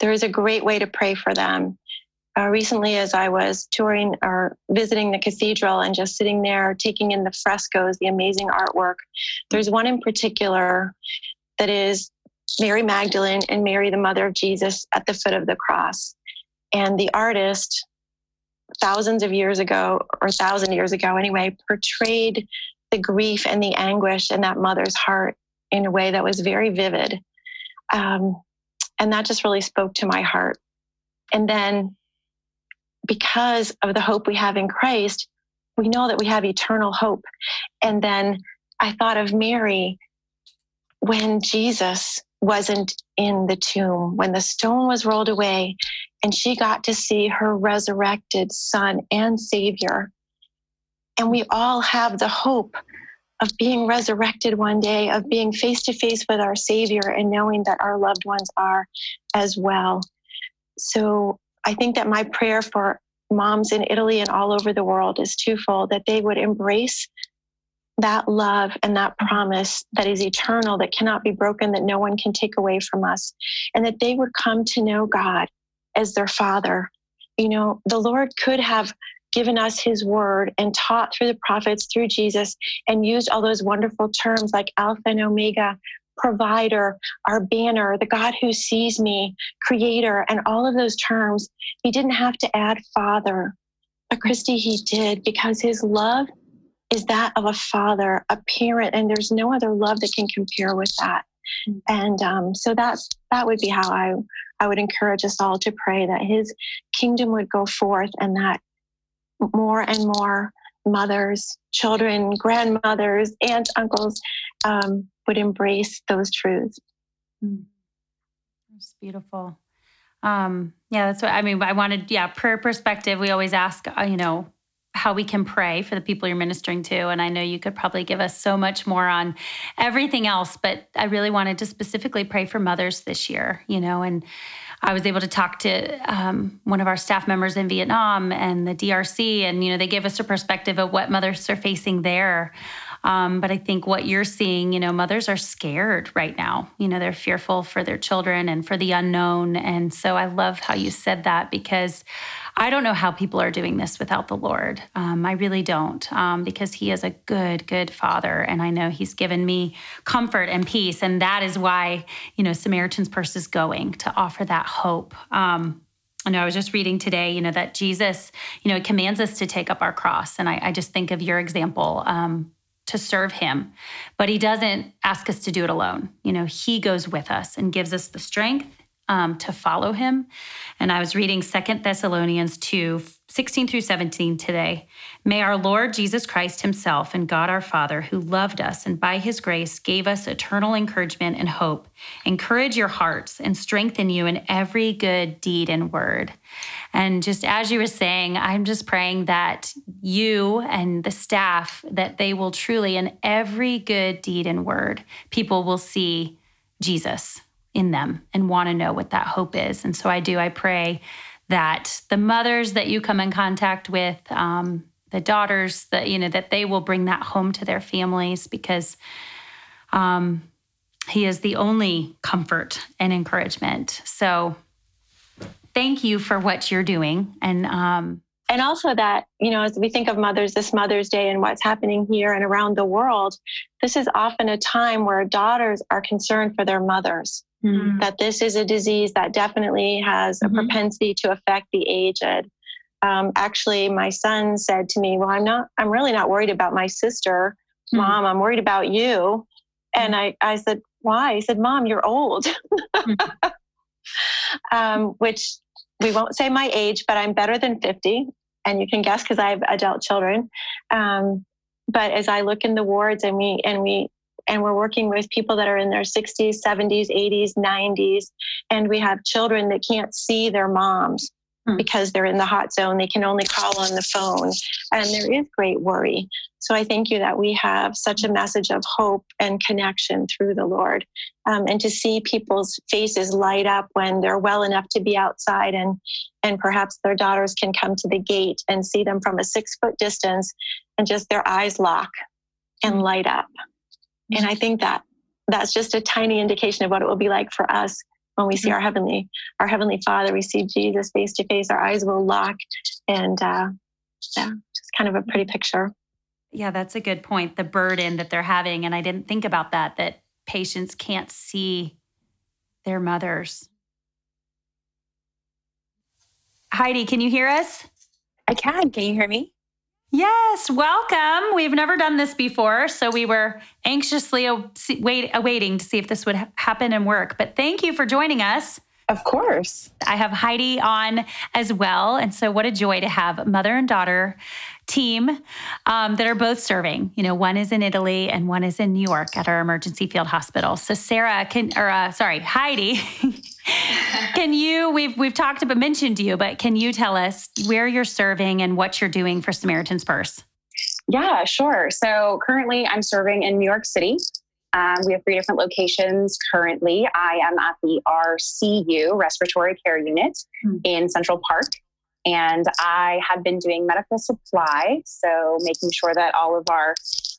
[0.00, 1.78] there is a great way to pray for them.
[2.38, 7.10] Uh, recently, as I was touring or visiting the cathedral and just sitting there taking
[7.10, 8.94] in the frescoes, the amazing artwork,
[9.50, 10.94] there's one in particular
[11.58, 12.10] that is
[12.60, 16.14] Mary Magdalene and Mary, the mother of Jesus, at the foot of the cross.
[16.72, 17.86] And the artist,
[18.80, 22.48] thousands of years ago, or thousand years ago anyway, portrayed
[22.90, 25.36] the grief and the anguish in that mother's heart
[25.72, 27.18] in a way that was very vivid.
[27.92, 28.40] Um,
[29.00, 30.58] and that just really spoke to my heart.
[31.32, 31.96] And then,
[33.06, 35.26] because of the hope we have in Christ,
[35.76, 37.24] we know that we have eternal hope.
[37.82, 38.38] And then
[38.78, 39.98] I thought of Mary
[41.00, 45.76] when Jesus wasn't in the tomb, when the stone was rolled away,
[46.22, 50.10] and she got to see her resurrected son and savior.
[51.18, 52.76] And we all have the hope
[53.42, 57.64] of being resurrected one day, of being face to face with our Savior and knowing
[57.64, 58.86] that our loved ones are
[59.34, 60.00] as well.
[60.78, 63.00] So I think that my prayer for
[63.32, 67.08] moms in Italy and all over the world is twofold that they would embrace
[67.98, 72.16] that love and that promise that is eternal, that cannot be broken, that no one
[72.16, 73.34] can take away from us,
[73.74, 75.48] and that they would come to know God
[75.96, 76.90] as their Father.
[77.38, 78.94] You know, the Lord could have
[79.32, 82.56] given us his word and taught through the prophets, through Jesus,
[82.88, 85.78] and used all those wonderful terms like Alpha and Omega,
[86.18, 91.48] provider, our banner, the God who sees me, creator, and all of those terms,
[91.82, 93.54] he didn't have to add father.
[94.10, 96.26] But Christy, he did because his love
[96.92, 100.76] is that of a father, a parent, and there's no other love that can compare
[100.76, 101.24] with that.
[101.68, 101.80] Mm.
[101.88, 104.14] And um, so that's that would be how I
[104.60, 106.54] I would encourage us all to pray that His
[106.92, 108.60] kingdom would go forth, and that
[109.54, 110.52] more and more
[110.84, 114.20] mothers, children, grandmothers, aunts, uncles
[114.64, 116.78] um, would embrace those truths.
[118.76, 119.58] It's beautiful.
[120.22, 121.62] Um, yeah, that's what I mean.
[121.62, 123.18] I wanted, yeah, prayer perspective.
[123.18, 124.46] We always ask, uh, you know,
[124.94, 127.08] how we can pray for the people you're ministering to.
[127.08, 129.34] And I know you could probably give us so much more on
[129.78, 134.02] everything else, but I really wanted to specifically pray for mothers this year, you know,
[134.02, 134.22] and
[134.82, 138.66] I was able to talk to um, one of our staff members in Vietnam and
[138.66, 142.02] the DRC, and you know they gave us a perspective of what mothers are facing
[142.02, 142.52] there.
[143.04, 146.70] Um, but I think what you're seeing, you know, mothers are scared right now.
[146.78, 149.56] You know, they're fearful for their children and for the unknown.
[149.56, 152.04] And so I love how you said that because
[152.56, 154.82] I don't know how people are doing this without the Lord.
[154.94, 158.90] Um, I really don't, um, because He is a good, good Father, and I know
[158.90, 162.04] He's given me comfort and peace, and that is why
[162.36, 165.14] you know Samaritan's Purse is going to offer that hope.
[165.32, 165.82] Um,
[166.24, 168.30] I know I was just reading today, you know, that Jesus,
[168.62, 171.20] you know, commands us to take up our cross, and I, I just think of
[171.20, 172.52] your example um,
[172.86, 173.72] to serve him
[174.16, 177.56] but he doesn't ask us to do it alone you know he goes with us
[177.56, 180.26] and gives us the strength um, to follow him.
[180.78, 184.86] And I was reading Second Thessalonians 2 16 through 17 today.
[185.24, 189.16] May our Lord Jesus Christ himself and God our Father, who loved us and by
[189.16, 191.88] his grace gave us eternal encouragement and hope,
[192.26, 196.30] encourage your hearts and strengthen you in every good deed and word.
[196.92, 202.18] And just as you were saying, I'm just praying that you and the staff, that
[202.18, 206.38] they will truly, in every good deed and word, people will see
[206.82, 207.40] Jesus
[207.74, 209.84] in them and want to know what that hope is.
[209.84, 211.00] And so I do, I pray
[211.48, 216.28] that the mothers that you come in contact with, um, the daughters, that, you know,
[216.28, 218.96] that they will bring that home to their families because
[219.92, 220.42] um,
[221.08, 224.00] he is the only comfort and encouragement.
[224.04, 224.56] So
[225.74, 227.34] thank you for what you're doing.
[227.42, 231.30] And, um, and also that you know as we think of mothers this mother's day
[231.30, 233.34] and what's happening here and around the world
[233.80, 237.98] this is often a time where daughters are concerned for their mothers mm-hmm.
[238.00, 240.56] that this is a disease that definitely has a mm-hmm.
[240.56, 242.48] propensity to affect the aged.
[243.02, 245.68] Um, actually, my son said to me, "Well, I'm not.
[245.78, 247.56] I'm really not worried about my sister,
[247.88, 247.98] mm-hmm.
[247.98, 248.24] mom.
[248.24, 249.46] I'm worried about you."
[249.94, 252.46] And I, I said, "Why?" He said, "Mom, you're old."
[252.96, 253.48] Mm-hmm.
[254.76, 255.56] um, which
[256.00, 258.26] we won't say my age, but I'm better than 50,
[258.64, 260.50] and you can guess because I have adult children.
[260.90, 261.44] Um,
[261.88, 264.08] but as I look in the wards and we and we
[264.48, 268.26] and we're working with people that are in their 60s, 70s, 80s, 90s,
[268.70, 271.30] and we have children that can't see their moms
[271.66, 271.76] hmm.
[271.76, 272.98] because they're in the hot zone.
[272.98, 274.52] They can only call on the phone,
[274.92, 276.28] and there is great worry.
[276.58, 280.54] So I thank you that we have such a message of hope and connection through
[280.54, 281.04] the Lord,
[281.46, 285.74] um, and to see people's faces light up when they're well enough to be outside,
[285.74, 286.00] and
[286.42, 289.76] and perhaps their daughters can come to the gate and see them from a six
[289.80, 290.52] foot distance,
[290.98, 292.10] and just their eyes lock
[292.82, 293.00] and hmm.
[293.00, 293.46] light up.
[294.36, 295.02] And I think that
[295.48, 298.00] that's just a tiny indication of what it will be like for us
[298.36, 298.74] when we see mm-hmm.
[298.74, 299.28] our heavenly
[299.60, 300.32] our heavenly Father.
[300.32, 301.68] We see Jesus face to face.
[301.70, 302.56] Our eyes will lock,
[303.08, 303.68] and uh,
[304.36, 305.92] yeah, just kind of a pretty picture.
[306.50, 307.56] Yeah, that's a good point.
[307.56, 309.96] The burden that they're having, and I didn't think about that.
[309.96, 311.96] That patients can't see
[312.84, 313.68] their mothers.
[316.72, 317.86] Heidi, can you hear us?
[318.48, 318.90] I can.
[318.90, 319.51] Can you hear me?
[320.14, 321.54] Yes, welcome.
[321.54, 326.36] We've never done this before, so we were anxiously awaiting to see if this would
[326.56, 327.38] happen and work.
[327.38, 328.78] But thank you for joining us.
[329.08, 329.90] Of course.
[330.06, 332.16] I have Heidi on as well.
[332.16, 334.36] And so, what a joy to have mother and daughter
[334.86, 335.30] team
[335.86, 337.12] um, that are both serving.
[337.14, 340.06] You know, one is in Italy and one is in New York at our emergency
[340.06, 340.76] field hospital.
[340.76, 342.96] So, Sarah can, or uh, sorry, Heidi,
[344.34, 344.90] can you?
[344.90, 348.76] We've we've talked about mentioned you, but can you tell us where you're serving and
[348.76, 350.42] what you're doing for Samaritan's Purse?
[351.08, 351.90] Yeah, sure.
[351.90, 354.16] So currently, I'm serving in New York City.
[354.74, 357.06] Um, we have three different locations currently.
[357.14, 360.76] I am at the RCU Respiratory Care Unit mm-hmm.
[360.84, 361.66] in Central Park.
[362.24, 366.94] And I have been doing medical supply, so making sure that all of our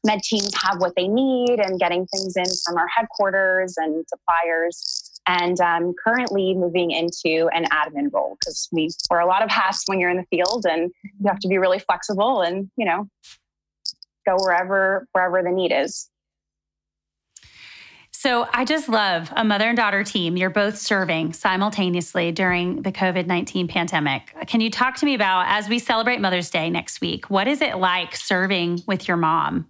[0.05, 4.99] med teams have what they need and getting things in from our headquarters and suppliers.
[5.25, 9.83] And um, currently moving into an admin role because we wear a lot of hats
[9.85, 13.07] when you're in the field and you have to be really flexible and you know
[14.25, 16.09] go wherever wherever the need is
[18.23, 20.37] so I just love a mother and daughter team.
[20.37, 24.33] You're both serving simultaneously during the COVID 19 pandemic.
[24.47, 27.61] Can you talk to me about, as we celebrate Mother's Day next week, what is
[27.61, 29.67] it like serving with your mom?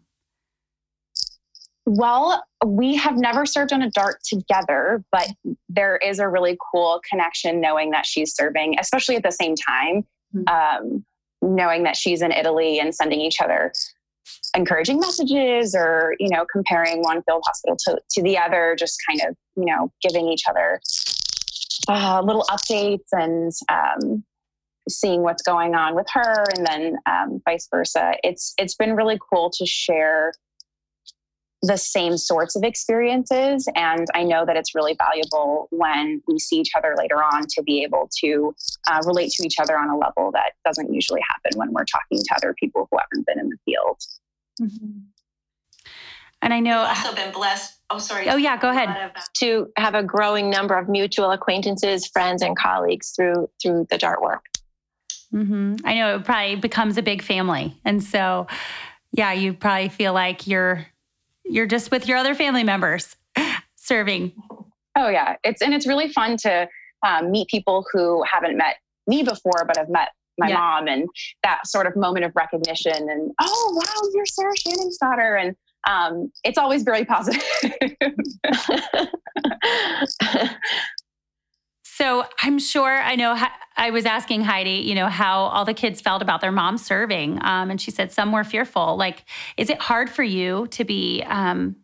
[1.88, 5.30] Well, we have never served on a dart together, but
[5.68, 10.06] there is a really cool connection knowing that she's serving, especially at the same time,
[10.36, 10.48] mm-hmm.
[10.48, 11.04] um,
[11.42, 13.74] knowing that she's in Italy and sending each other
[14.56, 19.22] encouraging messages or you know comparing one field hospital to, to the other just kind
[19.28, 20.80] of you know giving each other
[21.88, 24.24] uh, little updates and um,
[24.90, 28.14] seeing what's going on with her and then um, vice versa.
[28.24, 30.34] It's it's been really cool to share
[31.64, 36.58] the same sorts of experiences and i know that it's really valuable when we see
[36.58, 38.54] each other later on to be able to
[38.90, 42.20] uh, relate to each other on a level that doesn't usually happen when we're talking
[42.20, 43.98] to other people who haven't been in the field
[44.62, 45.00] Mm-hmm.
[46.42, 47.80] And I know I've also been blessed.
[47.90, 48.30] Oh, sorry.
[48.30, 48.58] Oh, yeah.
[48.58, 49.12] Go ahead.
[49.36, 54.22] To have a growing number of mutual acquaintances, friends, and colleagues through through the Dart
[54.22, 54.46] work.
[55.34, 55.76] Mm-hmm.
[55.86, 58.48] I know it probably becomes a big family, and so
[59.14, 60.86] yeah, you probably feel like you're
[61.46, 63.16] you're just with your other family members
[63.76, 64.34] serving.
[64.98, 66.68] Oh yeah, it's and it's really fun to
[67.06, 68.76] um, meet people who haven't met
[69.08, 70.58] me before, but have met my yeah.
[70.58, 71.08] mom and
[71.44, 75.56] that sort of moment of recognition and oh wow you're sarah shannon's daughter and
[75.88, 77.44] um, it's always very positive
[81.96, 83.36] so i'm sure i know
[83.78, 87.38] i was asking heidi you know how all the kids felt about their mom serving
[87.44, 89.26] um, and she said some were fearful like
[89.58, 91.76] is it hard for you to be um,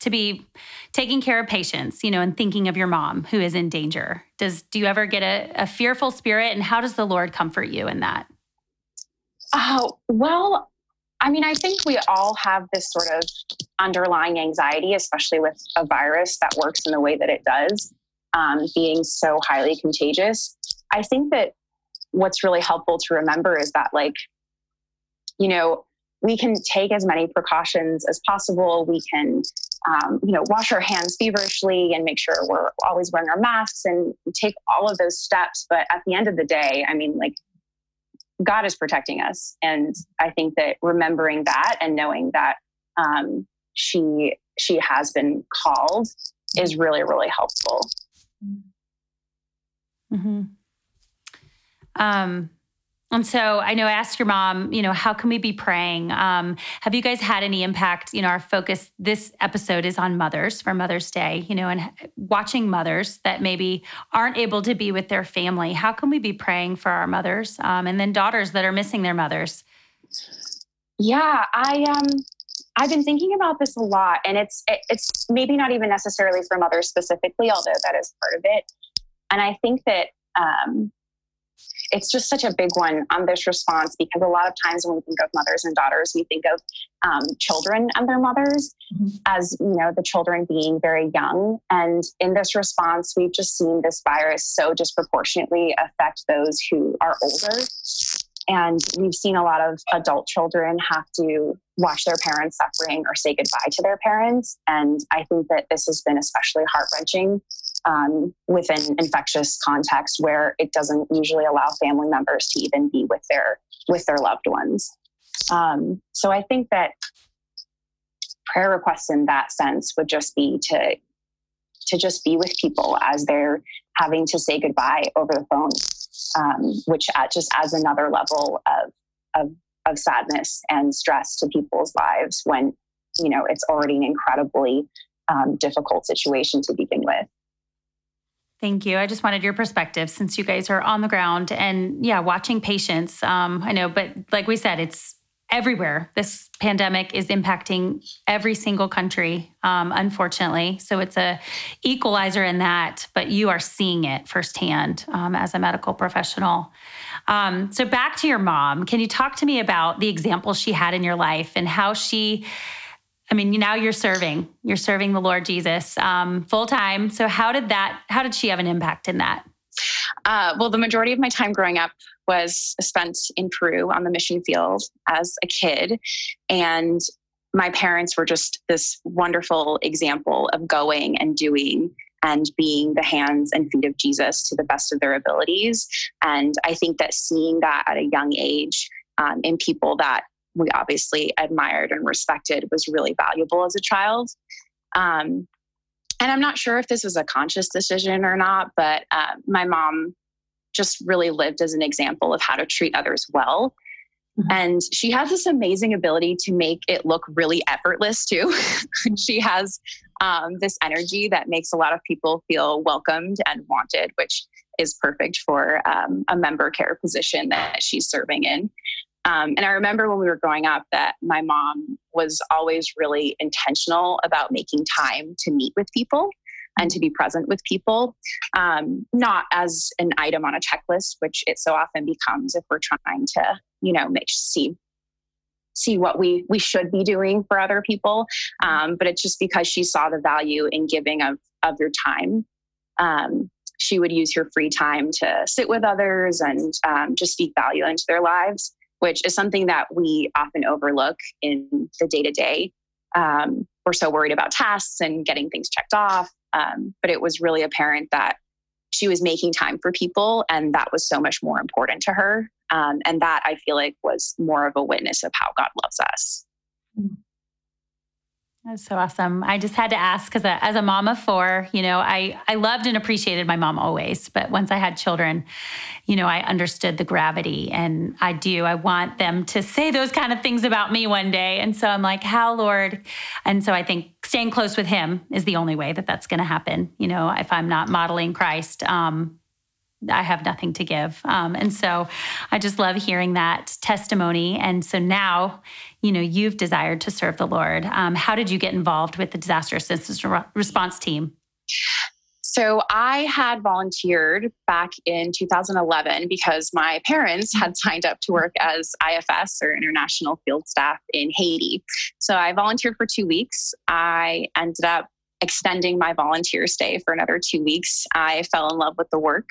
[0.00, 0.46] to be
[0.92, 4.24] taking care of patients, you know, and thinking of your mom who is in danger?
[4.38, 7.68] Does do you ever get a, a fearful spirit, and how does the Lord comfort
[7.68, 8.26] you in that?
[9.54, 10.70] Oh well,
[11.20, 13.22] I mean, I think we all have this sort of
[13.78, 17.92] underlying anxiety, especially with a virus that works in the way that it does,
[18.34, 20.56] um, being so highly contagious.
[20.92, 21.52] I think that
[22.12, 24.14] what's really helpful to remember is that, like,
[25.38, 25.84] you know,
[26.22, 28.84] we can take as many precautions as possible.
[28.84, 29.42] We can,
[29.88, 33.84] um, you know, wash our hands feverishly and make sure we're always wearing our masks
[33.84, 35.66] and take all of those steps.
[35.70, 37.34] But at the end of the day, I mean, like,
[38.42, 42.54] God is protecting us, and I think that remembering that and knowing that
[42.96, 46.08] um, she she has been called
[46.56, 47.86] is really really helpful.
[50.12, 50.42] Mm-hmm.
[51.96, 52.50] Um,
[53.12, 56.12] and so I know I asked your mom, you know, how can we be praying?
[56.12, 58.14] Um, have you guys had any impact?
[58.14, 61.90] You know, our focus this episode is on mothers for Mother's Day, you know, and
[62.16, 65.72] watching mothers that maybe aren't able to be with their family.
[65.72, 69.02] How can we be praying for our mothers um, and then daughters that are missing
[69.02, 69.64] their mothers?
[70.96, 72.06] Yeah, I um,
[72.76, 76.40] I've been thinking about this a lot, and it's it, it's maybe not even necessarily
[76.48, 78.72] for mothers specifically, although that is part of it.
[79.30, 80.90] And I think that um,
[81.92, 84.96] it's just such a big one on this response because a lot of times when
[84.96, 86.60] we think of mothers and daughters, we think of
[87.04, 89.08] um, children and their mothers mm-hmm.
[89.26, 91.58] as you know the children being very young.
[91.70, 97.16] And in this response, we've just seen this virus so disproportionately affect those who are
[97.22, 97.64] older.
[98.50, 103.14] And we've seen a lot of adult children have to watch their parents suffering or
[103.14, 104.58] say goodbye to their parents.
[104.66, 107.40] And I think that this has been especially heart wrenching
[107.84, 113.22] um, within infectious context where it doesn't usually allow family members to even be with
[113.30, 114.90] their with their loved ones.
[115.52, 116.90] Um, so I think that
[118.46, 120.96] prayer requests in that sense would just be to
[121.86, 123.62] to just be with people as they're
[123.96, 125.70] having to say goodbye over the phone,
[126.38, 128.92] um, which just adds another level of,
[129.36, 129.50] of
[129.86, 132.72] of sadness and stress to people's lives when
[133.18, 134.84] you know it's already an incredibly
[135.28, 137.26] um, difficult situation to begin with.
[138.60, 138.98] Thank you.
[138.98, 142.60] I just wanted your perspective since you guys are on the ground and yeah, watching
[142.60, 143.22] patients.
[143.22, 145.16] Um, I know, but like we said, it's
[145.50, 146.10] everywhere.
[146.14, 150.78] This pandemic is impacting every single country, um, unfortunately.
[150.78, 151.40] So it's a
[151.82, 156.70] equalizer in that, but you are seeing it firsthand um, as a medical professional.
[157.28, 158.84] Um, so back to your mom.
[158.84, 161.94] Can you talk to me about the example she had in your life and how
[161.94, 162.46] she
[163.32, 167.10] I mean, now you're serving, you're serving the Lord Jesus um, full time.
[167.10, 169.44] So how did that, how did she have an impact in that?
[170.24, 171.92] Uh, well, the majority of my time growing up
[172.30, 175.98] was spent in Peru on the mission field as a kid.
[176.48, 177.00] And
[177.52, 181.90] my parents were just this wonderful example of going and doing
[182.22, 185.88] and being the hands and feet of Jesus to the best of their abilities.
[186.22, 190.22] And I think that seeing that at a young age um, in people that
[190.54, 194.30] we obviously admired and respected was really valuable as a child.
[194.94, 195.48] Um,
[196.20, 199.64] and I'm not sure if this was a conscious decision or not, but uh, my
[199.64, 200.14] mom
[200.74, 203.74] just really lived as an example of how to treat others well.
[204.38, 204.52] Mm-hmm.
[204.52, 208.54] And she has this amazing ability to make it look really effortless too.
[209.18, 209.80] she has
[210.20, 214.44] um, this energy that makes a lot of people feel welcomed and wanted, which
[214.78, 218.70] is perfect for um, a member care position that she's serving in.
[219.26, 223.36] Um, and I remember when we were growing up that my mom was always really
[223.38, 226.30] intentional about making time to meet with people
[226.78, 228.16] and to be present with people,
[228.56, 232.78] um, not as an item on a checklist, which it so often becomes if we're
[232.78, 234.76] trying to, you know, make see
[235.74, 238.26] see what we we should be doing for other people.
[238.62, 242.44] Um, but it's just because she saw the value in giving of of your time.
[242.98, 247.52] Um, she would use her free time to sit with others and um, just speak
[247.56, 252.30] value into their lives which is something that we often overlook in the day to
[252.30, 252.70] day.
[253.86, 256.30] We're so worried about tasks and getting things checked off.
[256.52, 258.36] Um, but it was really apparent that
[258.90, 262.50] she was making time for people, and that was so much more important to her.
[262.70, 265.98] Um, and that I feel like was more of a witness of how God loves
[266.12, 266.46] us.
[266.98, 267.14] Mm-hmm.
[268.62, 269.42] That's so awesome.
[269.42, 272.56] I just had to ask because as a mom of four, you know, I, I
[272.56, 274.28] loved and appreciated my mom always.
[274.28, 275.46] But once I had children,
[276.04, 278.64] you know, I understood the gravity and I do.
[278.64, 281.58] I want them to say those kind of things about me one day.
[281.58, 283.06] And so I'm like, how, Lord?
[283.46, 286.38] And so I think staying close with Him is the only way that that's going
[286.38, 286.92] to happen.
[286.98, 289.39] You know, if I'm not modeling Christ, um,
[290.08, 291.20] I have nothing to give.
[291.24, 292.08] Um, and so
[292.50, 294.58] I just love hearing that testimony.
[294.58, 295.62] And so now,
[296.02, 297.84] you know, you've desired to serve the Lord.
[297.84, 300.24] Um, how did you get involved with the disaster assistance
[300.54, 301.32] response team?
[302.52, 308.52] So I had volunteered back in 2011 because my parents had signed up to work
[308.58, 311.84] as IFS or International Field Staff in Haiti.
[312.18, 313.72] So I volunteered for two weeks.
[313.86, 315.06] I ended up
[315.40, 318.06] extending my volunteer stay for another two weeks.
[318.14, 319.48] I fell in love with the work.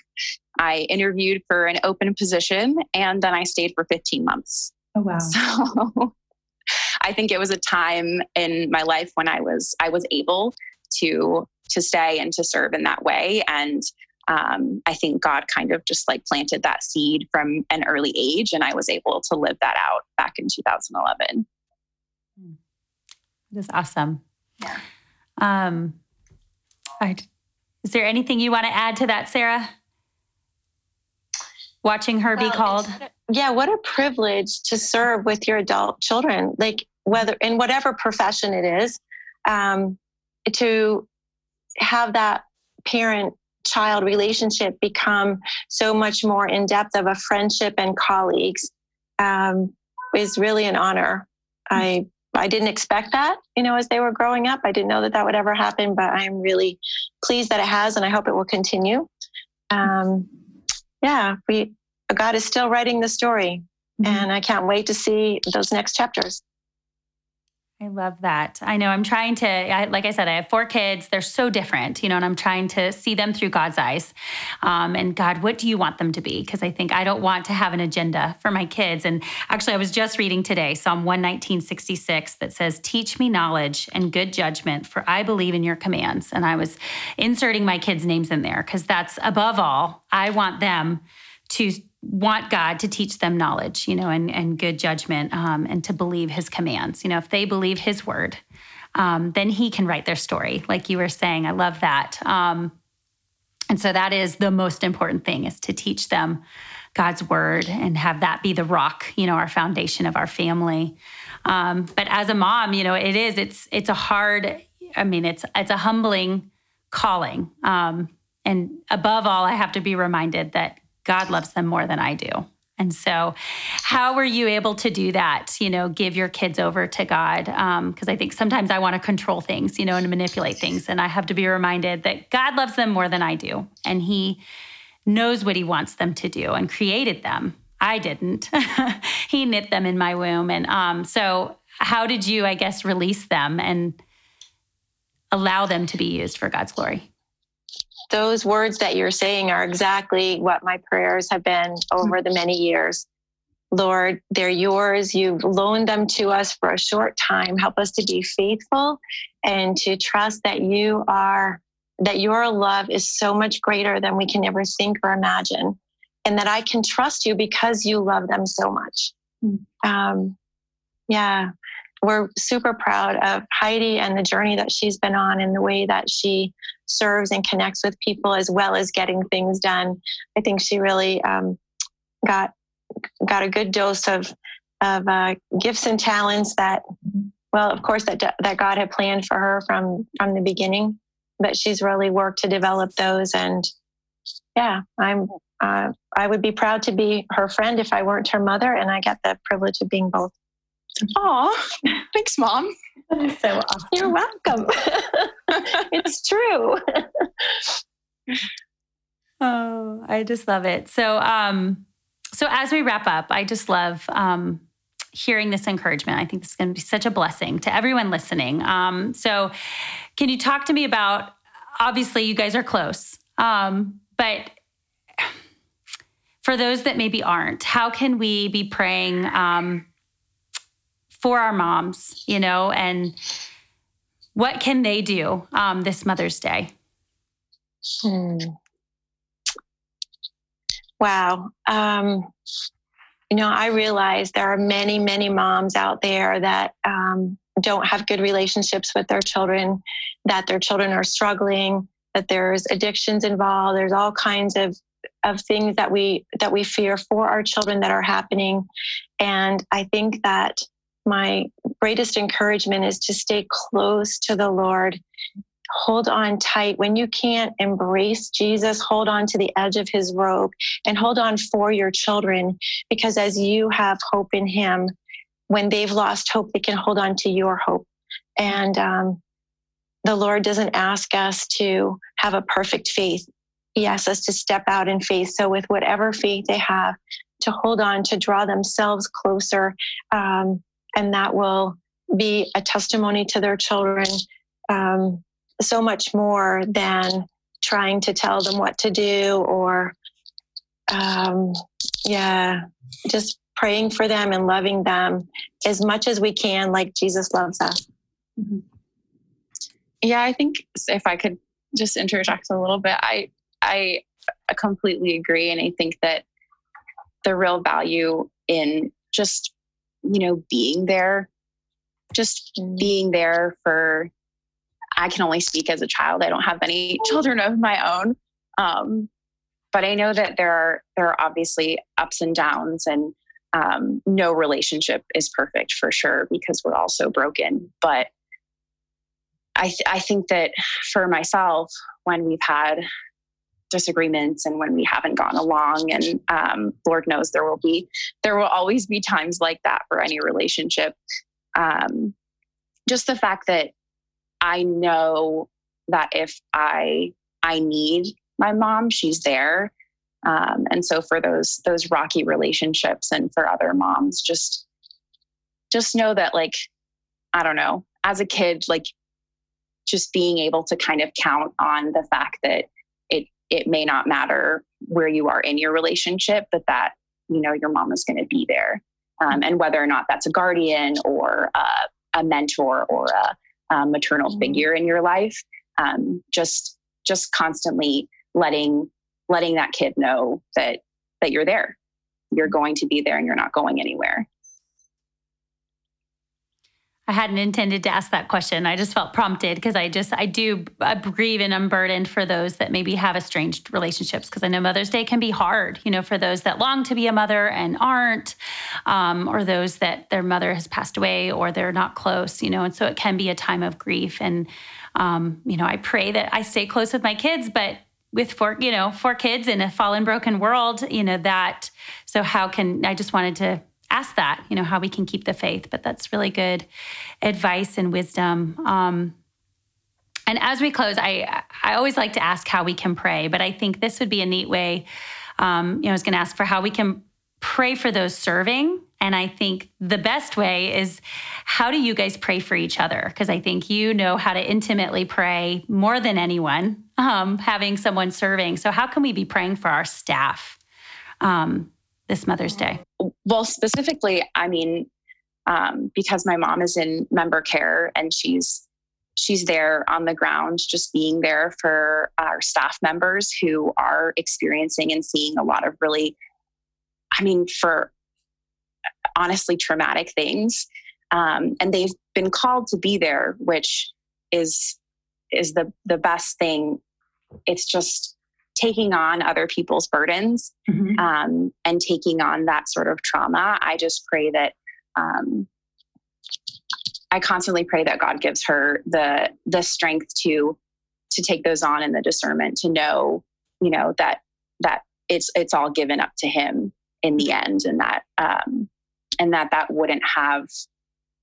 [0.60, 4.74] I interviewed for an open position and then I stayed for 15 months.
[4.96, 5.20] Oh wow.
[5.20, 6.14] So
[7.02, 10.54] I think it was a time in my life when I was I was able
[11.00, 13.82] to to stay and to serve in that way and
[14.30, 18.54] um, I think God kind of just like planted that seed from an early age,
[18.54, 21.48] and I was able to live that out back in 2011.
[23.52, 24.22] That's awesome.
[24.62, 24.78] Yeah.
[25.42, 25.94] Um,
[27.02, 27.16] I,
[27.84, 29.70] is there anything you want to add to that, Sarah?
[31.84, 32.88] Watching her well, be called.
[33.32, 38.54] Yeah, what a privilege to serve with your adult children, like whether in whatever profession
[38.54, 39.00] it is,
[39.48, 39.98] um,
[40.54, 41.08] to
[41.78, 42.44] have that
[42.86, 43.34] parent
[43.66, 48.72] child relationship become so much more in depth of a friendship and colleagues
[49.20, 49.74] um,
[50.16, 51.28] is really an honor.
[51.70, 54.62] I I didn't expect that, you know, as they were growing up.
[54.64, 56.80] I didn't know that that would ever happen, but I'm really
[57.24, 59.08] pleased that it has, and I hope it will continue.
[59.70, 60.28] Um,
[61.02, 61.74] yeah, we
[62.14, 63.64] God is still writing the story,
[64.02, 64.14] mm-hmm.
[64.14, 66.42] and I can't wait to see those next chapters.
[67.82, 68.60] I love that.
[68.62, 71.08] I know I'm trying to, I, like I said, I have four kids.
[71.08, 74.14] They're so different, you know, and I'm trying to see them through God's eyes.
[74.62, 76.42] Um, and God, what do you want them to be?
[76.42, 79.06] Because I think I don't want to have an agenda for my kids.
[79.06, 84.12] And actually, I was just reading today Psalm 11966 that says, Teach me knowledge and
[84.12, 86.34] good judgment, for I believe in your commands.
[86.34, 86.78] And I was
[87.18, 91.00] inserting my kids' names in there because that's above all, I want them
[91.52, 91.72] to
[92.02, 95.94] want God to teach them knowledge, you know, and, and good judgment um, and to
[95.94, 97.04] believe his commands.
[97.04, 98.38] You know, if they believe his word,
[98.96, 100.64] um, then he can write their story.
[100.68, 102.18] Like you were saying, I love that.
[102.26, 102.72] Um,
[103.70, 106.44] and so that is the most important thing is to teach them
[106.96, 110.98] God's word and have that be the rock, you know, our foundation of our family.
[111.46, 114.62] Um, but as a mom, you know, it is, it's, it's a hard,
[114.96, 116.50] I mean, it's, it's a humbling
[116.90, 117.52] calling.
[117.64, 118.10] Um,
[118.44, 120.79] and above all, I have to be reminded that
[121.10, 122.30] God loves them more than I do.
[122.78, 123.34] And so,
[123.82, 125.58] how were you able to do that?
[125.60, 127.46] You know, give your kids over to God?
[127.46, 130.88] Because um, I think sometimes I want to control things, you know, and manipulate things.
[130.88, 133.68] And I have to be reminded that God loves them more than I do.
[133.84, 134.40] And He
[135.04, 137.56] knows what He wants them to do and created them.
[137.82, 138.52] I didn't.
[139.30, 140.52] he knit them in my womb.
[140.52, 144.00] And um, so, how did you, I guess, release them and
[145.32, 147.09] allow them to be used for God's glory?
[148.10, 152.56] Those words that you're saying are exactly what my prayers have been over the many
[152.58, 153.06] years.
[153.72, 155.14] Lord, they're yours.
[155.14, 157.58] You've loaned them to us for a short time.
[157.58, 159.00] Help us to be faithful
[159.46, 161.62] and to trust that you are,
[162.00, 165.80] that your love is so much greater than we can ever think or imagine.
[166.26, 169.14] And that I can trust you because you love them so much.
[169.44, 169.60] Mm.
[169.86, 170.38] Um,
[171.08, 171.52] yeah,
[172.02, 175.86] we're super proud of Heidi and the journey that she's been on and the way
[175.86, 176.54] that she
[176.86, 180.02] serves and connects with people as well as getting things done.
[180.38, 181.58] I think she really um,
[182.26, 182.52] got
[183.28, 184.34] got a good dose of
[184.82, 186.84] of uh, gifts and talents that,
[187.52, 191.00] well, of course, that that God had planned for her from from the beginning.
[191.42, 193.64] But she's really worked to develop those, and
[194.56, 195.28] yeah, I'm.
[195.62, 198.90] Uh, I would be proud to be her friend if I weren't her mother, and
[198.90, 200.32] I get the privilege of being both.
[201.18, 201.70] Oh,
[202.14, 202.74] thanks, mom.
[203.12, 203.90] so awesome.
[203.94, 204.68] You're welcome.
[205.92, 206.78] it's true.
[209.42, 210.88] oh, I just love it.
[210.90, 211.86] So, um,
[212.34, 214.62] so as we wrap up, I just love um,
[215.12, 216.20] hearing this encouragement.
[216.20, 218.62] I think this is going to be such a blessing to everyone listening.
[218.62, 219.52] Um, so,
[220.16, 221.34] can you talk to me about?
[221.80, 224.52] Obviously, you guys are close, um, but
[226.44, 229.86] for those that maybe aren't, how can we be praying um,
[231.22, 232.24] for our moms?
[232.28, 233.16] You know, and
[234.34, 236.72] what can they do um, this Mother's Day?
[238.02, 238.38] Hmm.
[241.00, 241.50] Wow.
[241.68, 242.32] Um,
[243.30, 248.08] you know, I realize there are many, many moms out there that um, don't have
[248.08, 249.82] good relationships with their children,
[250.26, 253.78] that their children are struggling, that there's addictions involved.
[253.78, 254.78] There's all kinds of
[255.24, 258.68] of things that we that we fear for our children that are happening,
[259.20, 260.60] and I think that
[261.06, 261.46] my
[261.82, 265.00] greatest encouragement is to stay close to the Lord
[265.72, 266.78] hold on tight.
[266.78, 270.52] When you can't embrace Jesus, hold on to the edge of his robe
[270.86, 272.58] and hold on for your children
[272.90, 274.90] because as you have hope in him,
[275.48, 277.86] when they've lost hope, they can hold on to your hope.
[278.38, 279.22] And um,
[280.04, 283.28] the Lord doesn't ask us to have a perfect faith.
[283.74, 285.34] He asks us to step out in faith.
[285.36, 286.96] So, with whatever faith they have,
[287.42, 289.76] to hold on, to draw themselves closer,
[290.12, 290.62] um,
[290.96, 291.76] and that will
[292.16, 294.08] be a testimony to their children
[294.70, 295.24] um,
[295.62, 297.26] so much more than
[297.62, 299.94] trying to tell them what to do or
[300.92, 301.54] um,
[302.06, 302.62] yeah
[303.10, 305.28] just praying for them and loving them
[305.66, 307.86] as much as we can like jesus loves us
[308.40, 308.60] mm-hmm.
[310.02, 310.56] yeah i think
[310.88, 311.38] if i could
[311.78, 313.30] just interject a little bit i
[313.62, 314.02] i
[314.58, 316.24] completely agree and i think that
[317.26, 319.54] the real value in just
[320.04, 321.30] you know being there
[322.14, 324.10] just being there for
[324.98, 326.24] I can only speak as a child.
[326.24, 328.16] I don't have any children of my own.
[328.58, 329.10] Um,
[329.72, 333.14] but I know that there are there are obviously ups and downs, and
[333.54, 337.72] um, no relationship is perfect for sure because we're all so broken.
[337.82, 338.08] But
[339.56, 340.52] I th- I think that
[340.92, 341.72] for myself,
[342.04, 342.80] when we've had
[343.70, 347.88] disagreements and when we haven't gone along, and um, Lord knows there will be
[348.24, 350.94] there will always be times like that for any relationship.
[351.56, 352.14] Um,
[352.88, 353.72] just the fact that
[354.42, 355.50] I know
[355.88, 357.14] that if I
[357.44, 358.08] I need
[358.38, 359.72] my mom, she's there.
[360.26, 364.66] Um, and so for those those rocky relationships and for other moms, just
[365.72, 366.54] just know that like
[367.34, 368.86] I don't know, as a kid, like
[369.88, 372.66] just being able to kind of count on the fact that
[373.50, 376.92] it may not matter where you are in your relationship, but that
[377.28, 378.82] you know your mom is going to be there,
[379.22, 383.92] um, and whether or not that's a guardian or a, a mentor or a um,
[383.92, 384.40] maternal mm-hmm.
[384.40, 385.38] figure in your life
[385.80, 388.90] um, just just constantly letting
[389.30, 390.80] letting that kid know that
[391.22, 391.78] that you're there.
[392.32, 394.28] You're going to be there and you're not going anywhere
[397.10, 398.68] I hadn't intended to ask that question.
[398.68, 402.58] I just felt prompted because I just I do I grieve and unburdened for those
[402.58, 405.80] that maybe have estranged relationships because I know Mother's Day can be hard.
[405.84, 408.36] You know, for those that long to be a mother and aren't,
[408.86, 412.44] um, or those that their mother has passed away or they're not close.
[412.44, 414.22] You know, and so it can be a time of grief.
[414.22, 414.46] And
[414.94, 417.80] um, you know, I pray that I stay close with my kids, but
[418.12, 421.70] with four you know four kids in a fallen broken world you know that
[422.06, 425.24] so how can i just wanted to ask that, you know, how we can keep
[425.24, 425.68] the faith.
[425.70, 426.66] But that's really good
[427.22, 428.56] advice and wisdom.
[428.66, 429.16] Um,
[430.28, 433.42] and as we close, I I always like to ask how we can pray, but
[433.42, 434.86] I think this would be a neat way.
[435.40, 437.04] Um, you know, I was going to ask for how we can
[437.40, 438.82] pray for those serving.
[439.02, 441.00] And I think the best way is
[441.46, 443.06] how do you guys pray for each other?
[443.08, 448.12] Because I think you know how to intimately pray more than anyone, um, having someone
[448.12, 448.58] serving.
[448.58, 450.60] So, how can we be praying for our staff?
[451.22, 451.72] Um,
[452.10, 452.82] this Mother's Day?
[453.24, 454.90] Well, specifically, I mean,
[455.48, 458.68] um, because my mom is in member care and she's
[459.16, 464.92] she's there on the ground, just being there for our staff members who are experiencing
[464.92, 466.16] and seeing a lot of really,
[467.18, 467.92] I mean, for
[469.18, 470.68] honestly traumatic things.
[471.12, 473.90] Um, and they've been called to be there, which
[474.32, 474.78] is
[475.32, 476.80] is the the best thing.
[477.46, 478.16] It's just
[478.60, 481.00] taking on other people's burdens mm-hmm.
[481.00, 483.58] um, and taking on that sort of trauma.
[483.62, 484.54] I just pray that
[484.96, 485.48] um,
[487.12, 490.58] I constantly pray that God gives her the the strength to
[491.12, 493.24] to take those on and the discernment to know,
[493.62, 494.20] you know, that
[494.60, 498.70] that it's it's all given up to Him in the end, and that um,
[499.20, 500.46] and that that wouldn't have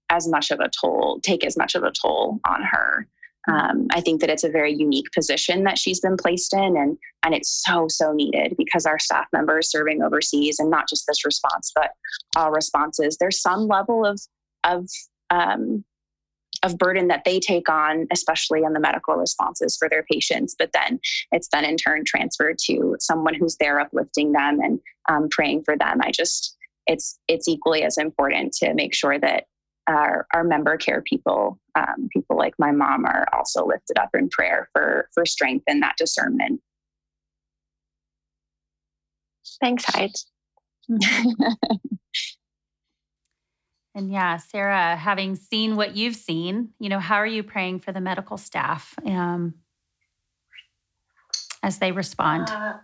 [0.08, 3.06] as much of a toll, take as much of a toll on her.
[3.48, 6.98] Um, I think that it's a very unique position that she's been placed in, and
[7.24, 11.24] and it's so so needed because our staff members serving overseas, and not just this
[11.24, 11.90] response, but
[12.36, 13.16] all responses.
[13.18, 14.20] There's some level of
[14.64, 14.86] of
[15.30, 15.84] um,
[16.62, 20.54] of burden that they take on, especially on the medical responses for their patients.
[20.58, 20.98] But then
[21.32, 25.76] it's then in turn transferred to someone who's there uplifting them and um, praying for
[25.76, 26.00] them.
[26.02, 29.44] I just it's it's equally as important to make sure that
[29.88, 34.28] our, our member care people, um, people like my mom, are also lifted up in
[34.28, 36.60] prayer for for strength and that discernment.
[39.60, 40.12] Thanks, Hyde.
[43.96, 47.92] And yeah, Sarah, having seen what you've seen, you know, how are you praying for
[47.92, 49.54] the medical staff um,
[51.62, 52.50] as they respond?
[52.50, 52.74] Uh,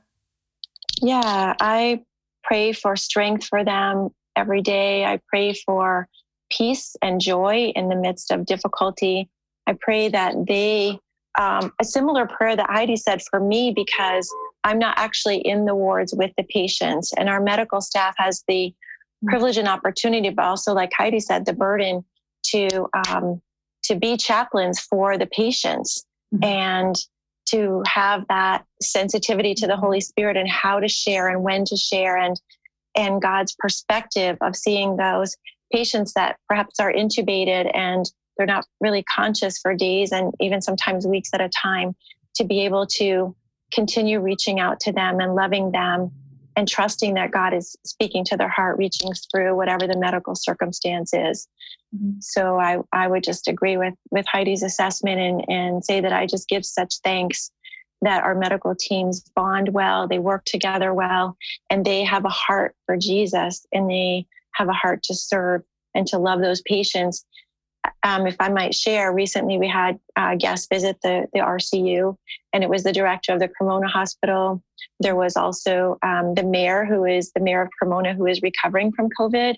[1.03, 2.05] yeah, I
[2.43, 5.05] pray for strength for them every day.
[5.05, 6.09] I pray for
[6.57, 9.29] peace and joy in the midst of difficulty.
[9.67, 10.99] I pray that they,
[11.39, 14.33] um, a similar prayer that Heidi said for me, because
[14.65, 18.75] I'm not actually in the wards with the patients, and our medical staff has the
[19.27, 22.05] privilege and opportunity, but also, like Heidi said, the burden
[22.47, 23.41] to um,
[23.85, 26.45] to be chaplains for the patients mm-hmm.
[26.45, 26.97] and
[27.47, 31.77] to have that sensitivity to the Holy Spirit and how to share and when to
[31.77, 32.41] share and
[32.95, 35.35] and God's perspective of seeing those
[35.73, 38.07] patients that perhaps are intubated and
[38.37, 41.95] they're not really conscious for days and even sometimes weeks at a time
[42.37, 43.35] to be able to
[43.73, 46.11] continue reaching out to them and loving them
[46.57, 51.13] and trusting that God is speaking to their heart, reaching through whatever the medical circumstance
[51.15, 51.49] is.
[51.95, 52.19] Mm-hmm.
[52.21, 56.27] So I, I would just agree with, with Heidi's assessment and, and say that I
[56.27, 57.51] just give such thanks
[58.03, 61.37] that our medical teams bond well, they work together well,
[61.71, 65.63] and they have a heart for Jesus and they have a heart to serve
[65.95, 67.25] and to love those patients
[68.05, 72.17] um, if I might share, recently we had a guest visit the, the RCU,
[72.53, 74.63] and it was the director of the Cremona Hospital.
[75.01, 78.93] There was also um, the mayor, who is the mayor of Cremona, who is recovering
[78.93, 79.57] from COVID.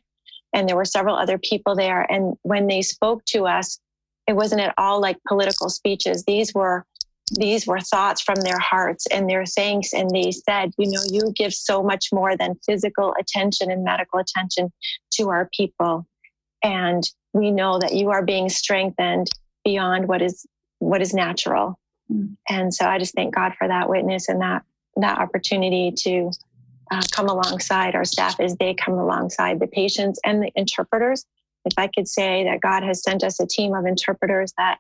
[0.53, 2.11] And there were several other people there.
[2.11, 3.79] And when they spoke to us,
[4.29, 6.25] it wasn't at all like political speeches.
[6.25, 6.87] These were
[7.33, 9.93] these were thoughts from their hearts and their thanks.
[9.93, 14.19] And they said, you know, you give so much more than physical attention and medical
[14.19, 14.73] attention
[15.15, 16.07] to our people.
[16.63, 17.03] And
[17.35, 19.29] we know that you are being strengthened
[19.65, 20.47] beyond what is
[20.79, 21.79] what is natural
[22.11, 22.35] mm.
[22.49, 24.63] and so i just thank god for that witness and that
[24.97, 26.31] that opportunity to
[26.91, 31.25] uh, come alongside our staff as they come alongside the patients and the interpreters
[31.65, 34.79] if i could say that god has sent us a team of interpreters that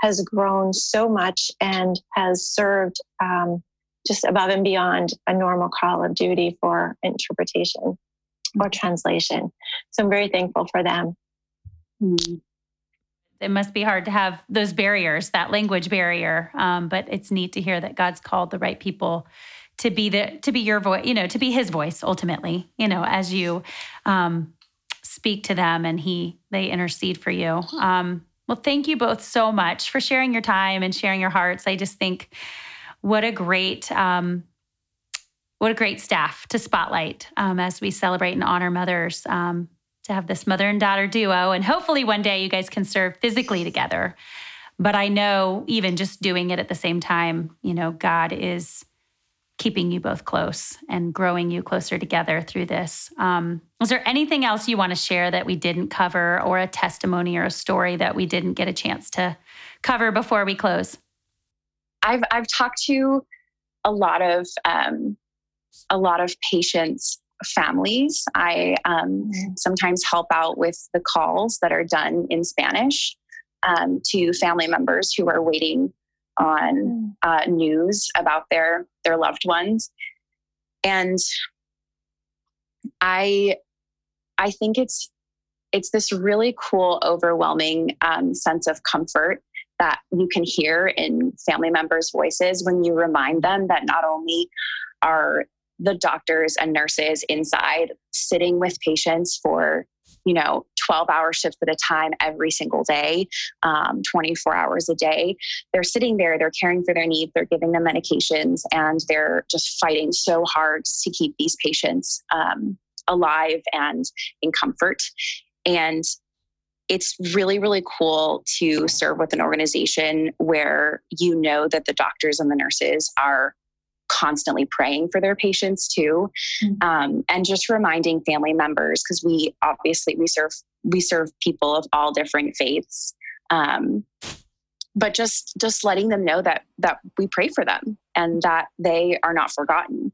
[0.00, 3.62] has grown so much and has served um,
[4.06, 7.98] just above and beyond a normal call of duty for interpretation
[8.60, 9.52] or translation
[9.90, 11.14] so i'm very thankful for them
[12.02, 12.40] Mm.
[13.40, 16.50] It must be hard to have those barriers, that language barrier.
[16.54, 19.26] Um, but it's neat to hear that God's called the right people
[19.78, 22.68] to be the to be your voice, you know, to be His voice ultimately.
[22.78, 23.62] You know, as you
[24.04, 24.54] um,
[25.02, 27.62] speak to them and He they intercede for you.
[27.78, 31.66] Um, well, thank you both so much for sharing your time and sharing your hearts.
[31.66, 32.34] I just think
[33.02, 34.44] what a great um,
[35.58, 39.26] what a great staff to spotlight um, as we celebrate and honor mothers.
[39.26, 39.68] Um,
[40.08, 41.52] to have this mother and daughter duo.
[41.52, 44.16] And hopefully one day you guys can serve physically together.
[44.78, 48.84] But I know even just doing it at the same time, you know, God is
[49.58, 53.12] keeping you both close and growing you closer together through this.
[53.18, 56.66] Um, was there anything else you want to share that we didn't cover, or a
[56.66, 59.36] testimony or a story that we didn't get a chance to
[59.82, 60.96] cover before we close?
[62.02, 63.26] I've I've talked to
[63.84, 65.16] a lot of um,
[65.90, 68.24] a lot of patients families.
[68.34, 73.16] I um, sometimes help out with the calls that are done in Spanish
[73.62, 75.92] um, to family members who are waiting
[76.38, 77.14] on mm.
[77.22, 79.90] uh, news about their their loved ones,
[80.84, 81.18] and
[83.00, 83.56] I
[84.38, 85.10] I think it's
[85.72, 89.42] it's this really cool, overwhelming um, sense of comfort
[89.78, 94.48] that you can hear in family members' voices when you remind them that not only
[95.02, 95.44] are
[95.78, 99.86] the doctors and nurses inside sitting with patients for
[100.28, 103.26] you know 12 hour shifts at a time every single day
[103.62, 105.36] um, 24 hours a day.
[105.72, 109.78] They're sitting there they're caring for their needs they're giving them medications and they're just
[109.80, 112.76] fighting so hard to keep these patients um,
[113.08, 114.04] alive and
[114.42, 115.02] in comfort.
[115.66, 116.04] And
[116.88, 122.40] it's really, really cool to serve with an organization where you know that the doctors
[122.40, 123.54] and the nurses are
[124.08, 126.30] constantly praying for their patients too
[126.62, 126.88] mm-hmm.
[126.88, 130.52] um, and just reminding family members because we obviously we serve
[130.84, 133.14] we serve people of all different faiths
[133.50, 134.04] um,
[134.94, 139.18] but just just letting them know that that we pray for them and that they
[139.22, 140.12] are not forgotten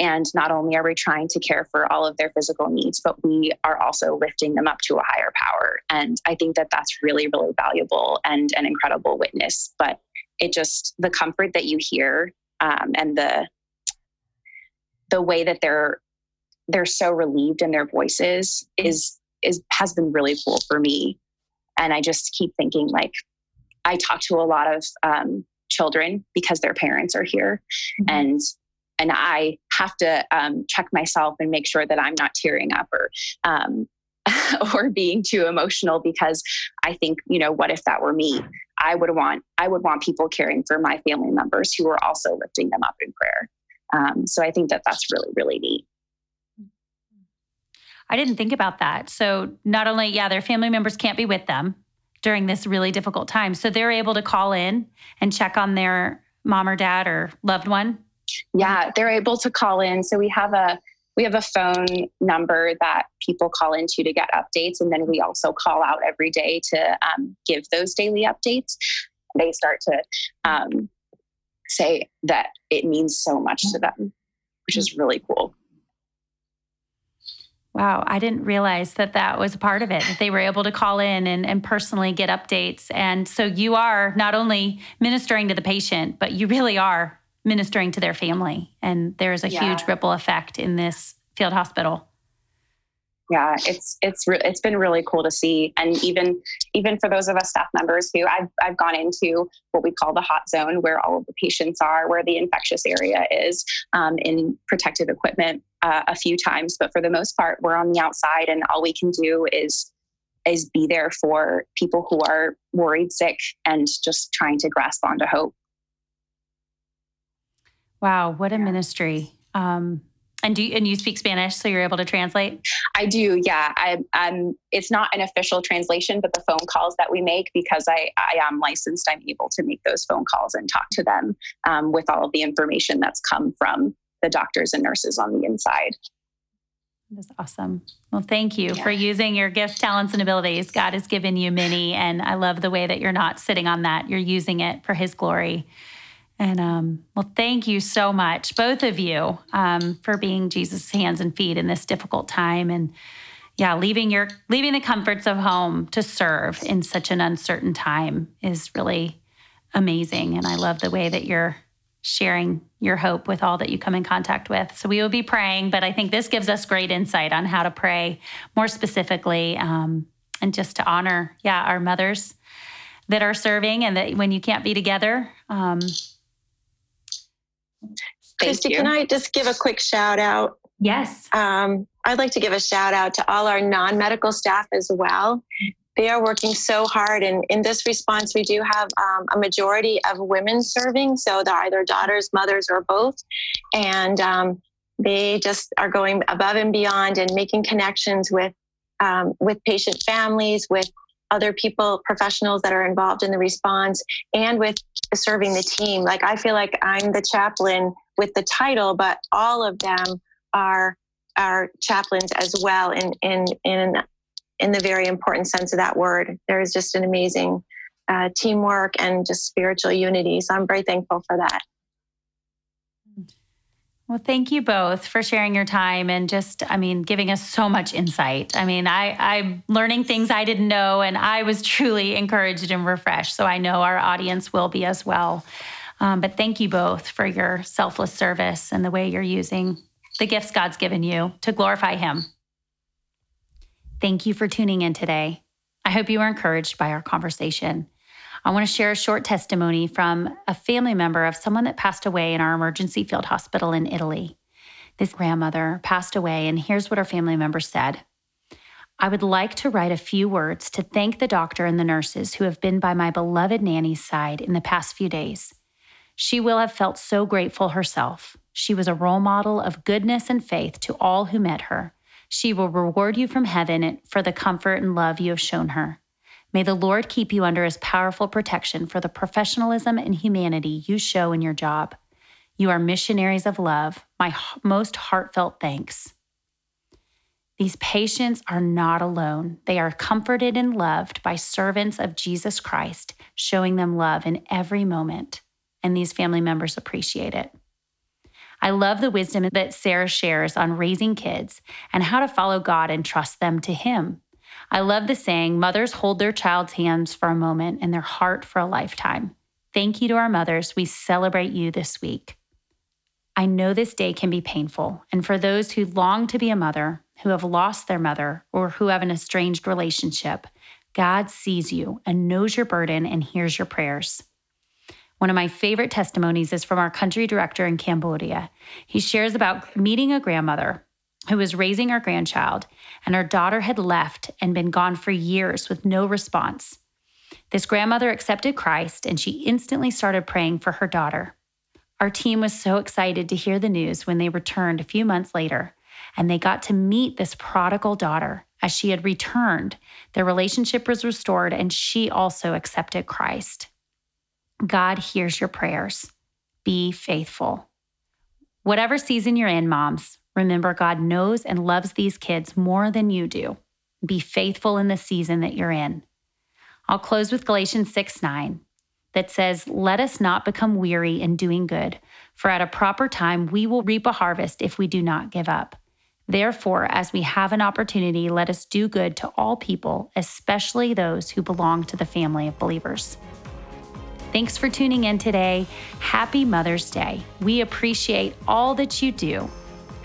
[0.00, 3.22] and not only are we trying to care for all of their physical needs but
[3.24, 6.98] we are also lifting them up to a higher power and i think that that's
[7.02, 10.00] really really valuable and an incredible witness but
[10.40, 12.32] it just the comfort that you hear
[12.64, 13.48] um, and the
[15.10, 16.00] the way that they're
[16.68, 21.18] they're so relieved in their voices is is has been really cool for me
[21.78, 23.12] and i just keep thinking like
[23.84, 27.62] I talk to a lot of um, children because their parents are here,
[28.00, 28.14] mm-hmm.
[28.14, 28.40] and
[28.98, 32.88] and I have to um, check myself and make sure that I'm not tearing up
[32.92, 33.10] or
[33.44, 33.86] um,
[34.74, 36.42] or being too emotional because
[36.84, 38.40] I think you know what if that were me?
[38.84, 42.36] I would want I would want people caring for my family members who are also
[42.36, 43.48] lifting them up in prayer.
[43.92, 45.86] Um, so I think that that's really really neat.
[48.10, 49.08] I didn't think about that.
[49.08, 51.74] So not only yeah, their family members can't be with them,
[52.24, 53.54] during this really difficult time.
[53.54, 54.86] So they're able to call in
[55.20, 57.98] and check on their mom or dad or loved one.
[58.54, 60.02] Yeah, they're able to call in.
[60.02, 60.78] So we have a
[61.16, 61.86] we have a phone
[62.20, 66.30] number that people call into to get updates, and then we also call out every
[66.30, 68.76] day to um, give those daily updates.
[69.36, 70.02] They start to
[70.44, 70.88] um,
[71.68, 74.12] say that it means so much to them,
[74.66, 75.54] which is really cool.
[77.74, 80.62] Wow, I didn't realize that that was a part of it, that they were able
[80.62, 82.86] to call in and, and personally get updates.
[82.94, 87.90] And so you are not only ministering to the patient, but you really are ministering
[87.92, 88.70] to their family.
[88.82, 89.60] And there's a yeah.
[89.60, 92.08] huge ripple effect in this field hospital
[93.30, 96.40] yeah it's it's re- it's been really cool to see and even
[96.74, 100.12] even for those of us staff members who I've, I've gone into what we call
[100.12, 104.18] the hot zone where all of the patients are where the infectious area is um,
[104.18, 108.00] in protective equipment uh, a few times but for the most part we're on the
[108.00, 109.90] outside and all we can do is
[110.46, 115.24] is be there for people who are worried sick and just trying to grasp onto
[115.24, 115.54] hope
[118.04, 118.64] wow what a yeah.
[118.64, 120.00] ministry um,
[120.44, 122.60] and do you, and you speak Spanish, so you're able to translate?
[122.94, 123.40] I do.
[123.44, 127.50] Yeah, I, am It's not an official translation, but the phone calls that we make,
[127.54, 131.02] because I I am licensed, I'm able to make those phone calls and talk to
[131.02, 131.34] them
[131.66, 135.46] um, with all of the information that's come from the doctors and nurses on the
[135.46, 135.96] inside.
[137.10, 137.82] That's awesome.
[138.12, 138.82] Well, thank you yeah.
[138.82, 140.70] for using your gifts, talents, and abilities.
[140.70, 143.82] God has given you many, and I love the way that you're not sitting on
[143.82, 144.10] that.
[144.10, 145.66] You're using it for His glory.
[146.38, 151.20] And um, well, thank you so much, both of you, um, for being Jesus' hands
[151.20, 152.92] and feet in this difficult time, and
[153.56, 158.28] yeah, leaving your leaving the comforts of home to serve in such an uncertain time
[158.42, 159.20] is really
[159.72, 160.36] amazing.
[160.36, 161.56] And I love the way that you're
[162.02, 164.76] sharing your hope with all that you come in contact with.
[164.76, 167.62] So we will be praying, but I think this gives us great insight on how
[167.62, 168.20] to pray
[168.56, 170.06] more specifically, um,
[170.42, 172.34] and just to honor, yeah, our mothers
[173.08, 175.30] that are serving, and that when you can't be together.
[177.84, 177.94] Um,
[178.40, 180.58] Christy, can I just give a quick shout out?
[180.80, 181.28] Yes.
[181.32, 184.90] Um, I'd like to give a shout out to all our non medical staff as
[184.92, 185.42] well.
[185.96, 187.22] They are working so hard.
[187.22, 191.16] And in this response, we do have um, a majority of women serving.
[191.16, 193.14] So they're either daughters, mothers, or both.
[193.72, 194.60] And um,
[194.98, 198.52] they just are going above and beyond and making connections with
[199.00, 200.88] um, with patient families, with
[201.34, 204.76] other people, professionals that are involved in the response, and with
[205.14, 206.02] serving the team.
[206.02, 210.20] Like I feel like I'm the chaplain with the title, but all of them
[210.52, 210.96] are
[211.36, 213.94] are chaplains as well in in in
[214.60, 216.38] in the very important sense of that word.
[216.48, 217.62] There is just an amazing
[218.08, 220.40] uh, teamwork and just spiritual unity.
[220.40, 221.60] So I'm very thankful for that.
[224.06, 227.70] Well, thank you both for sharing your time and just, I mean, giving us so
[227.70, 228.54] much insight.
[228.54, 232.84] I mean, I, I'm learning things I didn't know, and I was truly encouraged and
[232.84, 233.34] refreshed.
[233.34, 235.44] So I know our audience will be as well.
[236.00, 239.78] Um, but thank you both for your selfless service and the way you're using
[240.18, 242.24] the gifts God's given you to glorify Him.
[244.00, 245.42] Thank you for tuning in today.
[245.84, 247.88] I hope you were encouraged by our conversation.
[248.46, 252.04] I want to share a short testimony from a family member of someone that passed
[252.04, 254.36] away in our emergency field hospital in Italy.
[254.98, 258.00] This grandmother passed away, and here's what our family member said
[258.98, 262.34] I would like to write a few words to thank the doctor and the nurses
[262.34, 265.54] who have been by my beloved Nanny's side in the past few days.
[266.14, 268.36] She will have felt so grateful herself.
[268.52, 271.94] She was a role model of goodness and faith to all who met her.
[272.28, 275.98] She will reward you from heaven for the comfort and love you have shown her.
[276.54, 280.98] May the Lord keep you under his powerful protection for the professionalism and humanity you
[280.98, 281.96] show in your job.
[282.56, 284.06] You are missionaries of love.
[284.20, 286.14] My most heartfelt thanks.
[287.58, 289.58] These patients are not alone.
[289.66, 294.84] They are comforted and loved by servants of Jesus Christ, showing them love in every
[294.84, 295.40] moment.
[295.82, 297.50] And these family members appreciate it.
[298.62, 301.60] I love the wisdom that Sarah shares on raising kids
[301.92, 304.20] and how to follow God and trust them to Him.
[304.74, 308.44] I love the saying, mothers hold their child's hands for a moment and their heart
[308.44, 309.36] for a lifetime.
[309.72, 310.74] Thank you to our mothers.
[310.74, 312.36] We celebrate you this week.
[313.36, 316.56] I know this day can be painful, and for those who long to be a
[316.56, 320.48] mother, who have lost their mother, or who have an estranged relationship,
[320.92, 324.24] God sees you and knows your burden and hears your prayers.
[325.18, 328.50] One of my favorite testimonies is from our country director in Cambodia.
[328.88, 330.84] He shares about meeting a grandmother
[331.28, 332.66] who was raising her grandchild,
[333.06, 336.78] and her daughter had left and been gone for years with no response.
[337.50, 341.36] This grandmother accepted Christ and she instantly started praying for her daughter.
[342.00, 345.34] Our team was so excited to hear the news when they returned a few months
[345.34, 345.74] later,
[346.16, 349.76] and they got to meet this prodigal daughter as she had returned.
[350.12, 353.68] Their relationship was restored, and she also accepted Christ.
[354.64, 356.10] God hears your prayers.
[356.64, 357.68] Be faithful.
[358.62, 363.26] Whatever season you're in, moms, remember God knows and loves these kids more than you
[363.26, 363.56] do.
[364.04, 366.02] Be faithful in the season that you're in.
[366.88, 368.60] I'll close with Galatians 6 9
[369.14, 371.98] that says, Let us not become weary in doing good,
[372.34, 375.48] for at a proper time we will reap a harvest if we do not give
[375.48, 375.76] up.
[376.26, 381.30] Therefore, as we have an opportunity, let us do good to all people, especially those
[381.30, 383.18] who belong to the family of believers.
[384.32, 385.66] Thanks for tuning in today.
[386.00, 387.22] Happy Mother's Day.
[387.40, 389.48] We appreciate all that you do.